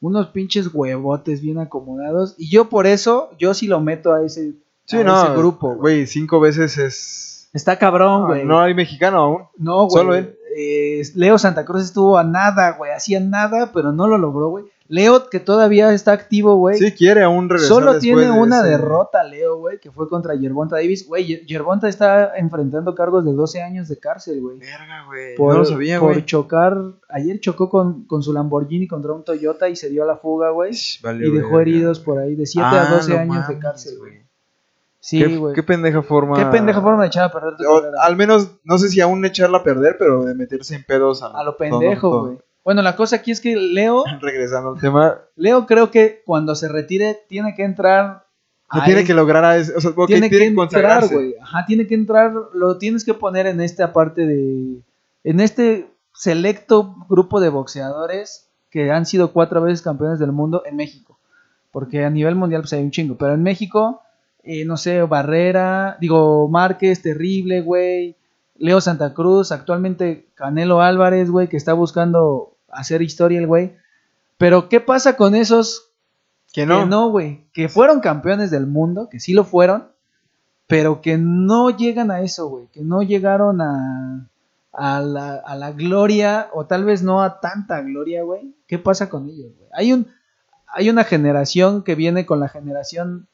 unos 0.00 0.28
pinches 0.28 0.70
huevotes 0.72 1.40
bien 1.40 1.58
acomodados. 1.58 2.34
Y 2.38 2.50
yo 2.50 2.68
por 2.68 2.86
eso, 2.86 3.30
yo 3.38 3.52
sí 3.54 3.66
lo 3.66 3.80
meto 3.80 4.12
a 4.12 4.24
ese, 4.24 4.52
Sí, 4.84 4.98
a 4.98 5.02
no. 5.04 5.24
ese 5.24 5.32
grupo, 5.36 5.74
güey. 5.74 6.06
Cinco 6.06 6.38
veces 6.38 6.78
es. 6.78 7.48
Está 7.52 7.78
cabrón, 7.78 8.20
No, 8.22 8.26
güey. 8.28 8.44
no 8.44 8.60
hay 8.60 8.74
mexicano 8.74 9.18
aún. 9.18 9.42
No, 9.56 9.86
güey. 9.86 9.90
Solo 9.90 10.14
él. 10.14 10.36
Eh, 10.56 11.02
Leo 11.16 11.36
Santa 11.38 11.64
Cruz 11.64 11.82
estuvo 11.82 12.16
a 12.16 12.22
nada, 12.24 12.72
güey. 12.78 12.92
Hacía 12.92 13.18
nada, 13.18 13.72
pero 13.74 13.90
no 13.92 14.06
lo 14.06 14.18
logró, 14.18 14.50
güey. 14.50 14.64
Leo, 14.88 15.28
que 15.28 15.40
todavía 15.40 15.92
está 15.92 16.12
activo, 16.12 16.56
güey. 16.56 16.78
Sí, 16.78 16.92
quiere 16.92 17.22
aún 17.22 17.48
regresar. 17.48 17.68
Solo 17.68 17.98
tiene 17.98 18.30
una 18.30 18.62
derrota, 18.62 19.24
Leo, 19.24 19.56
güey, 19.58 19.80
que 19.80 19.90
fue 19.90 20.08
contra 20.08 20.34
Yerbonta 20.34 20.76
Davis. 20.76 21.06
Güey, 21.08 21.26
Yer- 21.26 21.46
Yerbonta 21.46 21.88
está 21.88 22.36
enfrentando 22.36 22.94
cargos 22.94 23.24
de 23.24 23.32
12 23.32 23.62
años 23.62 23.88
de 23.88 23.98
cárcel, 23.98 24.40
güey. 24.40 24.58
Verga, 24.58 25.04
güey. 25.06 25.34
Por, 25.36 25.52
no 25.54 25.58
lo 25.60 25.64
sabía, 25.64 25.98
por 25.98 26.12
güey. 26.12 26.24
chocar. 26.24 26.76
Ayer 27.08 27.40
chocó 27.40 27.68
con, 27.68 28.04
con 28.06 28.22
su 28.22 28.32
Lamborghini 28.32 28.86
contra 28.86 29.12
un 29.12 29.24
Toyota 29.24 29.68
y 29.68 29.76
se 29.76 29.88
dio 29.90 30.04
a 30.04 30.06
la 30.06 30.16
fuga, 30.16 30.50
güey. 30.50 30.72
Valió 31.02 31.28
Y 31.28 31.30
dejó 31.36 31.60
heridos 31.60 32.00
por 32.00 32.18
ahí 32.18 32.34
de 32.36 32.46
7 32.46 32.66
Ah, 32.70 32.82
a 32.88 32.94
12 32.94 33.12
no 33.12 33.18
años 33.18 33.48
de 33.48 33.58
cárcel, 33.58 33.98
güey. 33.98 34.12
¿Qué, 34.12 34.26
Sí, 35.00 35.36
güey. 35.36 35.54
qué 35.54 35.62
pendeja 35.62 36.02
forma. 36.02 36.36
Qué 36.36 36.46
pendeja 36.46 36.80
forma 36.80 37.02
de 37.02 37.06
echar 37.08 37.24
a 37.24 37.30
perder 37.32 37.56
tu 37.56 37.64
O, 37.70 37.80
al 38.02 38.16
menos, 38.16 38.50
no 38.64 38.76
sé 38.76 38.88
si 38.88 39.00
aún 39.00 39.24
echarla 39.24 39.58
a 39.58 39.62
perder, 39.62 39.96
pero 40.00 40.24
de 40.24 40.34
meterse 40.34 40.74
en 40.74 40.82
pedos 40.82 41.22
a, 41.22 41.26
A 41.28 41.44
lo 41.44 41.56
pendejo, 41.56 42.24
güey. 42.24 42.38
Bueno, 42.66 42.82
la 42.82 42.96
cosa 42.96 43.14
aquí 43.14 43.30
es 43.30 43.40
que 43.40 43.54
Leo. 43.54 44.02
Regresando 44.20 44.70
al 44.70 44.80
tema, 44.80 45.20
Leo 45.36 45.66
creo 45.66 45.92
que 45.92 46.24
cuando 46.26 46.56
se 46.56 46.66
retire 46.66 47.16
tiene 47.28 47.54
que 47.54 47.62
entrar. 47.62 48.24
no 48.74 48.82
tiene 48.82 49.04
que 49.04 49.14
lograr 49.14 49.44
a 49.44 49.56
ese, 49.56 49.72
o 49.76 49.80
sea, 49.80 49.92
ok, 49.94 50.08
tiene 50.08 50.28
que 50.28 50.44
entrar, 50.44 51.06
güey. 51.06 51.36
Ajá, 51.40 51.64
tiene 51.64 51.86
que 51.86 51.94
entrar, 51.94 52.32
lo 52.52 52.76
tienes 52.76 53.04
que 53.04 53.14
poner 53.14 53.46
en 53.46 53.60
esta 53.60 53.92
parte 53.92 54.26
de, 54.26 54.80
en 55.22 55.38
este 55.38 55.86
selecto 56.12 56.96
grupo 57.08 57.38
de 57.38 57.50
boxeadores 57.50 58.48
que 58.68 58.90
han 58.90 59.06
sido 59.06 59.32
cuatro 59.32 59.62
veces 59.62 59.80
campeones 59.80 60.18
del 60.18 60.32
mundo 60.32 60.64
en 60.66 60.74
México. 60.74 61.20
Porque 61.70 62.04
a 62.04 62.10
nivel 62.10 62.34
mundial 62.34 62.62
pues 62.62 62.72
hay 62.72 62.82
un 62.82 62.90
chingo, 62.90 63.14
pero 63.16 63.34
en 63.34 63.44
México, 63.44 64.02
eh, 64.42 64.64
no 64.64 64.76
sé, 64.76 65.02
Barrera, 65.02 65.98
digo, 66.00 66.48
Márquez, 66.48 67.00
terrible, 67.00 67.60
güey. 67.60 68.16
Leo 68.58 68.80
Santa 68.80 69.14
Cruz, 69.14 69.52
actualmente 69.52 70.26
Canelo 70.34 70.80
Álvarez, 70.80 71.30
güey, 71.30 71.46
que 71.46 71.58
está 71.58 71.72
buscando 71.72 72.55
hacer 72.76 73.02
historia 73.02 73.38
el 73.38 73.46
güey. 73.46 73.74
Pero 74.38 74.68
¿qué 74.68 74.80
pasa 74.80 75.16
con 75.16 75.34
esos 75.34 75.90
Que 76.52 76.66
no. 76.66 76.80
que 76.80 76.86
no, 76.86 77.10
güey. 77.10 77.44
Que 77.52 77.68
fueron 77.68 78.00
campeones 78.00 78.50
del 78.50 78.66
mundo, 78.66 79.08
que 79.10 79.20
sí 79.20 79.32
lo 79.32 79.44
fueron, 79.44 79.88
pero 80.66 81.00
que 81.00 81.16
no 81.18 81.70
llegan 81.70 82.10
a 82.10 82.20
eso, 82.20 82.48
güey. 82.48 82.66
Que 82.72 82.82
no 82.82 83.02
llegaron 83.02 83.60
a, 83.60 84.28
a, 84.72 85.00
la, 85.00 85.34
a 85.36 85.56
la 85.56 85.72
gloria, 85.72 86.48
o 86.52 86.66
tal 86.66 86.84
vez 86.84 87.02
no 87.02 87.22
a 87.22 87.40
tanta 87.40 87.80
gloria, 87.82 88.22
güey. 88.22 88.54
¿Qué 88.66 88.78
pasa 88.78 89.08
con 89.08 89.26
ellos, 89.28 89.52
güey? 89.56 89.68
Hay, 89.72 89.92
un, 89.92 90.08
hay 90.68 90.90
una 90.90 91.04
generación 91.04 91.82
que 91.82 91.94
viene 91.94 92.26
con 92.26 92.40
la 92.40 92.48
generación 92.48 93.26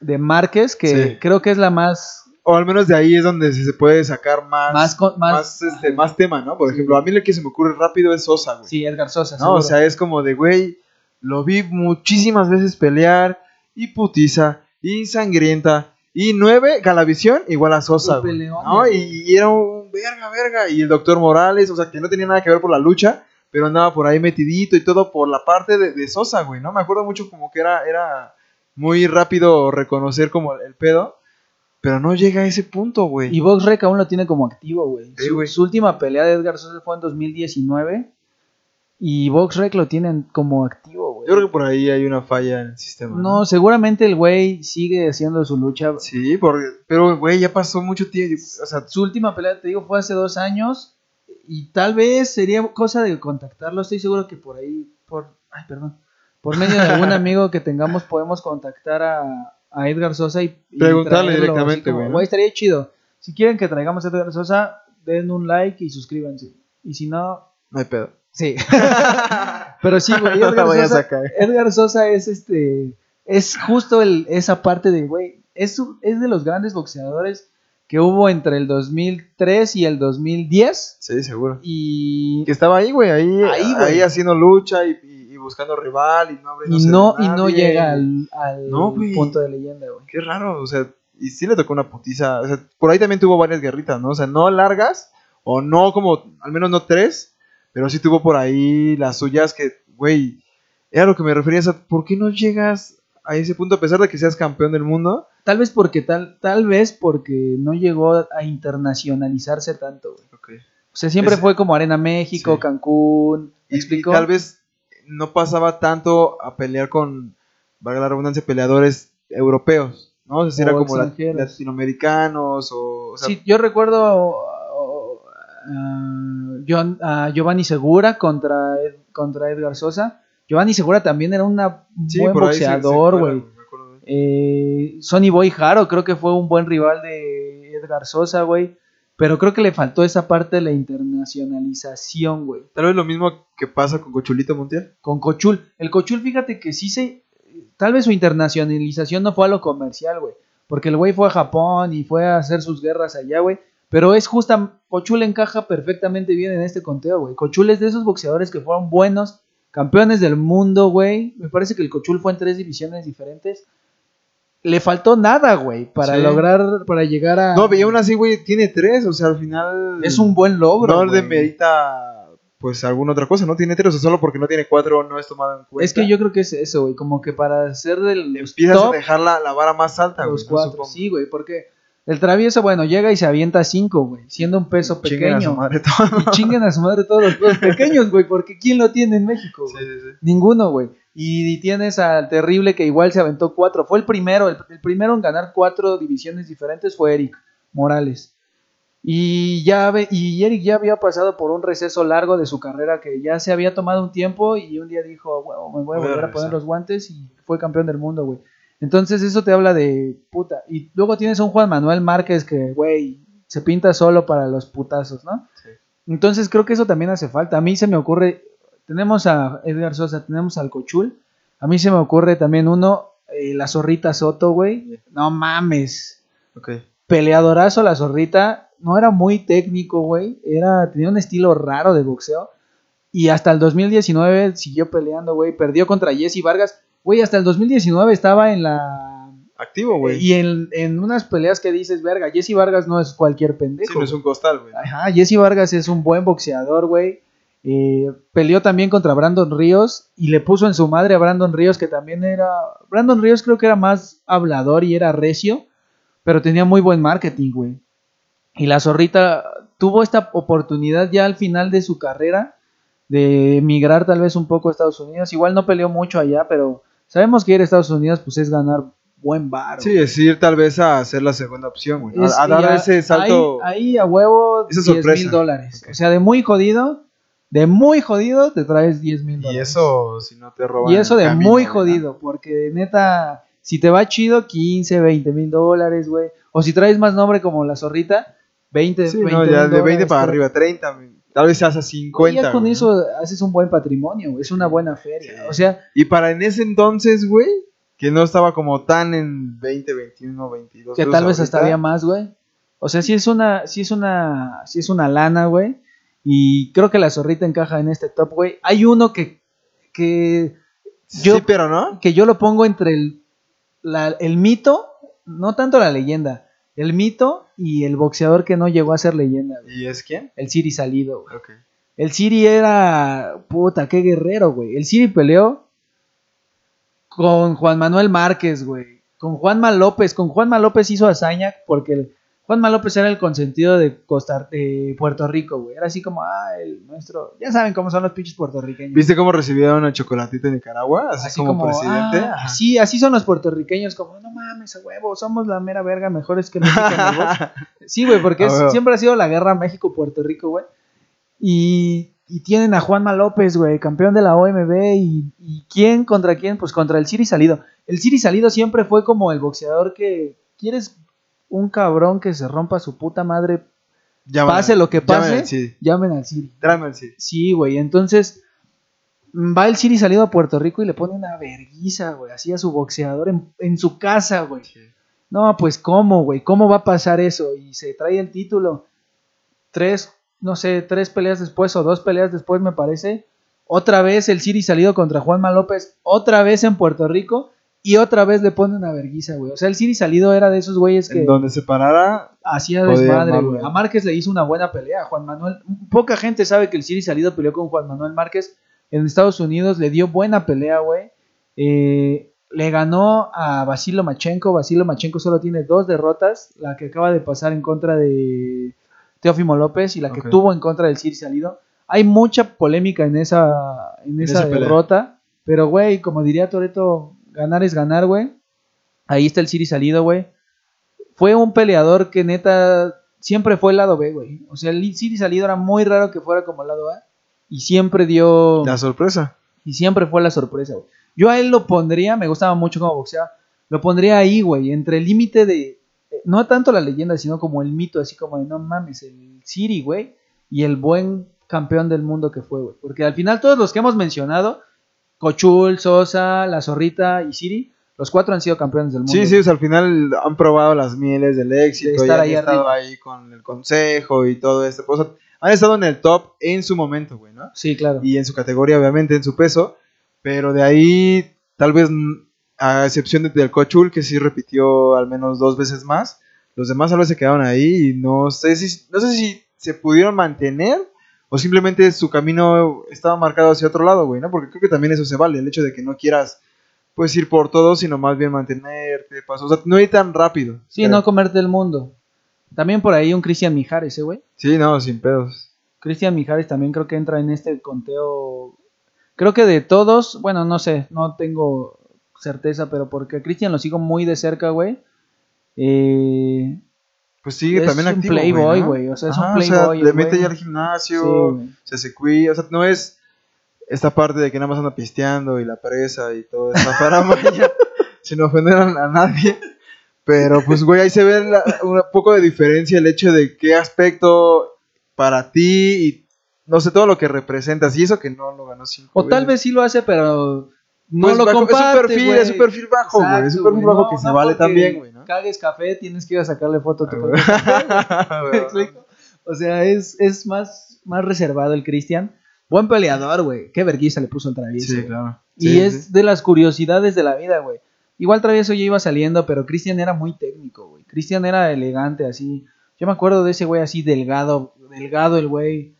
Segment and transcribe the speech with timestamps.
[0.00, 1.18] de Márquez, que Sí.
[1.20, 2.24] creo que es la más...
[2.50, 5.62] O al menos de ahí es donde se puede sacar más, Más con- más- más,
[5.62, 6.56] este, más tema, ¿no?
[6.56, 6.76] Por Sí.
[6.76, 8.66] ejemplo, a mí lo que se me ocurre rápido es Sosa, güey.
[8.66, 9.36] Sí, Edgar Sosa.
[9.38, 9.52] ¿no?
[9.52, 10.78] O sea, es como de, güey,
[11.20, 13.38] lo vi muchísimas veces pelear,
[13.74, 18.88] y putiza, y sangrienta, y nueve, Galavisión, igual a Sosa, güey, peleón, ¿no?
[18.88, 22.42] y era un verga, verga, y el doctor Morales, o sea, que no tenía nada
[22.42, 25.76] que ver por la lucha, pero andaba por ahí metidito y todo por la parte
[25.76, 26.72] de, de Sosa, güey, ¿no?
[26.72, 28.34] Me acuerdo mucho como que era, era
[28.74, 31.17] muy rápido reconocer como el pedo,
[31.80, 33.34] pero no llega a ese punto, güey.
[33.34, 35.12] Y Box Rec aún lo tiene como activo, güey.
[35.16, 38.12] Sí, su, última pelea de Edgar Sosa fue en 2019.
[39.00, 41.28] Y Box Rec lo tienen como activo, güey.
[41.28, 43.16] Yo creo que por ahí hay una falla en el sistema.
[43.20, 45.94] No, seguramente el güey sigue haciendo su lucha.
[45.98, 48.34] Sí, porque, pero, güey, ya pasó mucho tiempo.
[48.62, 50.96] O sea, Su última pelea, te digo, fue hace dos años.
[51.46, 53.82] Y tal vez sería cosa de contactarlo.
[53.82, 55.96] Estoy seguro que por ahí, por, ay, perdón,
[56.40, 60.78] por medio de algún amigo que tengamos, podemos contactar a, a Edgar Sosa y, y
[60.78, 62.20] Preguntarle directamente, güey, ¿no?
[62.20, 62.92] Estaría chido.
[63.18, 66.54] Si quieren que traigamos a Edgar Sosa, den un like y suscríbanse.
[66.82, 68.10] Y si no, no hay pedo.
[68.30, 68.56] sí.
[69.82, 71.32] Pero sí, güey, No Edgar, caer.
[71.38, 76.28] Edgar Sosa es este, es justo el, esa parte de, güey, es, su- es de
[76.28, 77.50] los grandes boxeadores
[77.86, 81.58] que hubo entre el 2003 y el 2010 Sí, seguro.
[81.62, 84.94] y, Que estaba ahí, güey, ahí, Ahí, ahí, haciendo lucha y
[85.48, 89.14] buscando rival y no y abriéndose no, y no llega al, al No, güey.
[89.14, 90.06] punto de leyenda, güey.
[90.06, 90.86] Qué raro, o sea,
[91.20, 92.40] y sí le tocó una putiza.
[92.40, 94.10] O sea, por ahí también tuvo varias guerritas, ¿no?
[94.10, 95.10] O sea, no largas,
[95.44, 97.34] o no como, al menos no tres,
[97.72, 100.42] pero sí tuvo por ahí las suyas que, güey,
[100.90, 103.80] era lo que me refería, o sea, ¿por qué no llegas a ese punto a
[103.80, 105.26] pesar de que seas campeón del mundo?
[105.44, 110.58] Tal vez porque tal, tal vez porque no llegó a internacionalizarse tanto, güey.
[110.90, 112.60] O sea, siempre Es- fue como Arena México, Sí.
[112.60, 114.57] Cancún, ¿me Y, y tal vez
[115.08, 117.34] no pasaba tanto a pelear con,
[117.80, 120.38] valga la redundancia, peleadores europeos, ¿no?
[120.40, 123.12] O sea, si era como latinoamericanos o...
[123.12, 124.36] o sea, sí, yo recuerdo
[125.66, 128.76] uh, John- a Giovanni Segura contra,
[129.12, 130.22] contra Edgar Sosa.
[130.48, 131.60] Giovanni Segura también era un
[132.08, 133.44] sí, buen boxeador, güey.
[134.10, 138.78] Eh, Sonny Boy Jaro creo que fue un buen rival de Edgar Sosa, güey.
[139.18, 142.62] Pero creo que le faltó esa parte de la internacionalización, güey.
[142.72, 144.92] Tal vez lo mismo que pasa con Cochulito Montiel.
[145.00, 145.72] Con Cochul.
[145.76, 147.24] El Cochul, fíjate que sí se.
[147.76, 150.34] Tal vez su internacionalización no fue a lo comercial, güey.
[150.68, 153.58] Porque el güey fue a Japón y fue a hacer sus guerras allá, güey.
[153.88, 157.34] Pero es justa, Cochul encaja perfectamente bien en este conteo, güey.
[157.34, 159.40] Cochul es de esos boxeadores que fueron buenos,
[159.72, 161.34] campeones del mundo, güey.
[161.38, 163.66] Me parece que el Cochul fue en tres divisiones diferentes.
[164.62, 166.22] Le faltó nada, güey, para Sí.
[166.22, 167.54] lograr, para llegar a...
[167.54, 170.00] No, y aún así, güey, tiene tres, o sea, al final...
[170.02, 172.26] Es un buen logro, No demerita,
[172.58, 175.18] pues, alguna otra cosa, no tiene tres, o sea, solo porque no tiene cuatro no
[175.18, 175.84] es tomado en cuenta.
[175.84, 176.94] Es que yo creo que es eso, güey.
[176.96, 180.32] Como que para ser del Empiezas top, a dejar la, la vara más alta, güey.
[180.32, 180.50] los ¿no?
[180.50, 180.84] cuatro.
[180.84, 181.68] Sí, güey, porque
[182.06, 184.24] el travieso, bueno, llega y se avienta cinco, güey.
[184.28, 185.56] Siendo un peso Chinguen a su pequeño.
[185.56, 186.20] madre todo.
[186.20, 188.26] Y chinguen a su madre todos los pesos pequeños, güey.
[188.26, 190.16] Porque ¿quién lo tiene en México, Sí, sí, sí.
[190.22, 190.88] Ninguno, güey.
[191.20, 193.84] Y tienes al terrible que igual se aventó cuatro.
[193.86, 197.36] Fue el primero, el, el primero en ganar cuatro divisiones diferentes fue Eric
[197.72, 198.36] Morales.
[199.02, 203.20] Y ya y Eric ya había pasado por un receso largo de su carrera que
[203.20, 206.12] ya se había tomado un tiempo y un día dijo, "Huevo, me voy a volver
[206.12, 206.32] a regresar".
[206.34, 208.38] poner los guantes y fue campeón del mundo, güey.
[208.80, 210.62] Entonces eso te habla de puta.
[210.68, 214.66] Y luego tienes a un Juan Manuel Márquez que, güey, se pinta solo para los
[214.66, 215.48] putazos, ¿no?
[215.64, 215.70] Sí.
[216.06, 217.56] Entonces creo que eso también hace falta.
[217.56, 218.44] A mí se me ocurre,
[218.88, 221.18] tenemos a Edgar Sosa, tenemos al Cochul.
[221.60, 224.98] A mí se me ocurre también uno, eh, la zorrita Soto, güey.
[225.12, 226.24] No mames.
[227.06, 228.70] Peleadorazo la zorrita.
[228.80, 230.40] No era muy técnico, güey.
[230.42, 232.48] Era, tenía un estilo raro de boxeo.
[233.12, 235.54] Y hasta el 2019 siguió peleando, güey.
[235.54, 236.80] Perdió contra Jesse Vargas.
[237.04, 239.34] Güey, hasta el 2019 estaba en la...
[239.58, 240.18] Activo, güey.
[240.18, 243.92] Y en, en unas peleas que dices, verga, Jesse Vargas no es cualquier pendejo.
[243.92, 244.72] Sí, no es un costal, güey.
[244.72, 247.20] Ajá, Jesse Vargas es un buen boxeador, güey.
[247.64, 251.76] Eh, peleó también contra Brandon Ríos y le puso en su madre a Brandon Ríos,
[251.78, 252.48] que también era.
[252.88, 255.66] Brandon Ríos creo que era más hablador y era recio,
[256.22, 257.80] pero tenía muy buen marketing, güey.
[258.54, 259.44] Y la zorrita
[259.78, 262.56] tuvo esta oportunidad ya al final de su carrera
[263.08, 265.32] de emigrar tal vez un poco a Estados Unidos.
[265.32, 268.84] Igual no peleó mucho allá, pero sabemos que ir a Estados Unidos pues es ganar
[269.16, 269.80] buen bar.
[269.80, 272.14] Sí, es ir tal vez a hacer la segunda opción, güey.
[272.18, 273.58] A, a dar ese salto.
[273.64, 275.22] Ahí, ahí a huevo Esa 10 sorpresa.
[275.22, 275.84] mil dólares.
[275.90, 277.04] O sea, de muy jodido,
[277.50, 279.70] de muy jodido te traes 10 mil Y dólares.
[279.70, 280.92] eso, si no te roban.
[280.92, 285.50] Y eso de camino, muy jodido, porque neta, si te va chido, 15, 20 mil
[285.50, 286.28] dólares, güey.
[286.52, 288.36] O si traes más nombre como la zorrita,
[288.70, 289.08] 20, ¿no?
[289.10, 291.08] Sí, 20 no, ya de 20 dólares, para arriba, 30, güey.
[291.32, 291.90] tal vez seas a Güey,
[292.34, 292.42] 50.
[292.42, 294.42] ya con güey, eso haces un buen patrimonio, güey.
[294.42, 295.32] Es una buena feria.
[295.32, 295.40] Sí.
[295.48, 297.48] O sea, Y para en ese entonces, güey,
[297.96, 300.96] que no estaba como tan en 20, 21, 22.
[300.96, 301.66] que tal vez hasta ahorita.
[301.66, 302.28] había más, güey.
[302.78, 305.80] O sea, sí es una, sí es una, sí es una lana, güey.
[306.24, 308.58] Y creo que la zorrita encaja en este top, güey.
[308.62, 309.40] Hay uno que,
[309.92, 310.54] que
[311.22, 311.98] yo- Sí, pero no.
[312.00, 313.22] que yo lo pongo entre el,
[313.82, 314.86] la- el mito,
[315.24, 319.56] no tanto la leyenda, el mito y el boxeador que no llegó a ser leyenda,
[319.62, 319.82] güey.
[319.82, 320.32] ¿Y es quién?
[320.36, 321.22] el Siri salido.
[321.22, 321.36] güey.
[321.96, 324.76] El Siri era, puta, qué guerrero, güey.
[324.76, 325.64] El Siri peleó
[327.08, 329.00] con Juan Manuel Márquez, güey.
[329.16, 330.14] Con Juanma López.
[330.14, 332.14] Con Juanma López hizo hazaña porque el,
[332.48, 335.76] Juanma López era el consentido de, Costa, de Puerto Rico, güey.
[335.76, 337.36] Era así como, ah, el nuestro...
[337.38, 338.94] Ya saben cómo son los pinches puertorriqueños.
[338.94, 341.10] ¿Viste cómo recibieron el chocolatito en Nicaragua?
[341.10, 342.18] Así, Así como, como, presidente.
[342.26, 346.08] ah, así, así son los puertorriqueños, como, no mames, a huevo, somos la mera verga,
[346.08, 347.38] mejores que México en el box".
[347.86, 350.64] Sí, güey, porque A es- siempre ha sido la guerra México-Puerto Rico, güey.
[351.38, 354.72] Y, y tienen a Juanma López, güey, campeón de la OMB.
[354.96, 356.56] Y, y quién contra quién?
[356.56, 357.60] Pues contra el Siri Salido.
[357.86, 360.36] El Siri Salido siempre fue como el boxeador que.
[360.58, 360.98] ¿Quieres
[361.48, 363.64] un cabrón que se rompa su puta madre?
[364.26, 365.38] Llamen Pase lo que llamen pase.
[365.38, 365.76] al Siri.
[365.80, 366.52] Llamen al Siri.
[366.60, 367.14] Al Siri.
[367.18, 367.78] Sí, güey.
[367.78, 368.42] Entonces
[369.34, 372.58] va el Siri Salido a Puerto Rico y le pone una verguiza, güey, así a
[372.58, 374.62] su boxeador en, en su casa, güey.
[375.30, 378.86] No, pues cómo, güey, cómo va a pasar eso y se trae el título.
[379.70, 383.26] Tres, no sé, tres peleas después o dos peleas después me parece.
[383.66, 387.50] Otra vez el Siri salido contra Juanma López, otra vez en Puerto Rico
[387.82, 389.52] y otra vez le pone una verguiza, güey.
[389.52, 392.32] O sea, el Siri salido era de esos güeyes que En donde se parara.
[392.44, 393.60] hacía desmadre, güey.
[393.64, 395.04] A Márquez le hizo una buena pelea.
[395.04, 395.56] Juan Manuel,
[395.90, 398.56] poca gente sabe que el Siri Salido peleó con Juan Manuel Márquez
[398.90, 399.78] en Estados Unidos.
[399.78, 401.10] Le dio buena pelea, güey.
[401.56, 404.52] Eh, le ganó a Basilo Machenko.
[404.52, 406.54] Basilo Machenko solo tiene dos derrotas.
[406.58, 408.74] La que acaba de pasar en contra de
[409.20, 411.60] Teófimo López y la que tuvo en contra del Siri Salido.
[411.86, 414.60] Hay mucha polémica en esa, en En esa esa pelea.
[414.60, 415.18] derrota.
[415.44, 418.32] Pero, güey, como diría Toreto, ganar es ganar, güey.
[419.06, 420.26] Ahí está el Siri Salido, güey
[421.18, 424.40] fue un peleador que neta siempre fue el lado B, güey.
[424.50, 427.02] O sea, el City salido era muy raro que fuera como el lado A.
[427.48, 428.62] Y siempre dio.
[428.64, 429.36] La sorpresa.
[429.64, 430.86] Y siempre fue la sorpresa, güey.
[431.16, 433.32] Yo a él lo pondría, me gustaba mucho como boxeaba.
[433.68, 435.80] Lo pondría ahí, güey, entre el límite de.
[436.12, 439.40] eh, No tanto la leyenda, sino como el mito, así como de no mames, el
[439.44, 440.14] City, güey.
[440.52, 442.76] Y el buen campeón del mundo que fue, güey.
[442.80, 444.60] Porque al final todos los que hemos mencionado,
[445.18, 449.12] Cochul, Sosa, La Zorrita y Siri, Los cuatro han sido campeones del mundo.
[449.12, 452.20] Sí, sí, o sea, al final han probado las mieles del éxito, De y estar
[452.20, 454.84] han ahí estado ahí con el consejo y todo esto.
[454.86, 455.06] O sea,
[455.40, 457.50] han estado en el top en su momento, güey, ¿no?
[457.54, 457.98] Sí, claro.
[458.02, 459.76] Y en su categoría, obviamente, en su peso.
[460.22, 461.88] Pero de ahí, tal vez,
[462.58, 466.20] a excepción de- del Cochul, que sí repitió al menos dos veces más,
[466.54, 469.74] los demás tal vez se quedaron ahí y no sé si, no sé si se
[469.74, 470.78] pudieron mantener
[471.28, 474.30] o simplemente su camino estaba marcado hacia otro lado, güey, ¿no?
[474.30, 476.40] Porque creo que también eso se vale, el hecho de que no quieras,
[476.94, 479.46] pues, ir por todo, sino más bien mantenerte, paso.
[479.46, 480.60] O sea, no ir tan rápido.
[480.68, 480.90] Sí, creo.
[480.90, 481.92] no comerte el mundo.
[482.54, 484.22] También por ahí un Cristian Mijares, ¿eh, güey?
[484.36, 485.50] Sí, no, sin pedos.
[485.80, 488.56] Cristian Mijares también creo que entra en este conteo.
[489.14, 491.78] Creo que de todos, bueno, no sé, no tengo
[492.18, 494.78] certeza, pero porque a Cristian lo sigo muy de cerca, güey.
[495.56, 496.58] Eh,
[497.22, 498.66] Pues sigue Es también un activo, playboy, ¿no?
[498.66, 500.20] güey, o sea, es un playboy, le el mete güey.
[500.22, 502.98] ya al gimnasio, sí, se se cuida, o sea, no es
[503.68, 507.48] esta parte de que nada más anda pisteando y la presa y todo esta paramaña,
[508.02, 509.38] sin ofender a, nadie.
[510.04, 513.54] Pero pues, güey, ahí se ve la- un poco de diferencia el hecho de qué
[513.54, 514.52] aspecto
[514.94, 516.06] para ti y
[516.46, 517.76] no sé, todo lo que representas.
[517.76, 519.28] Y eso que no lo ganó cinco o tal veces.
[519.34, 520.48] vez sí lo hace, pero
[520.88, 523.26] no Pues lo bajo- comparte, es un perfil, es un perfil bajo, güey.
[523.26, 524.92] Es un perfil bajo No, que se no vale porque también, güey.
[525.08, 528.22] Cagues café, tienes que ir a sacarle foto a tu Ah.
[529.24, 532.12] O sea, es, es más, más reservado el Cristian.
[532.50, 533.50] Buen peleador, güey.
[533.52, 534.74] Qué vergüenza le puso el travieso.
[534.74, 535.18] Sí, claro.
[535.36, 537.58] Y Sí, es de las curiosidades de la vida, güey.
[537.98, 540.84] Igual Travieso ya iba saliendo, pero Cristian era muy técnico, güey.
[540.84, 542.46] Cristian era elegante, así.
[542.78, 545.74] Yo me acuerdo de ese güey así delgado, delgado el güey.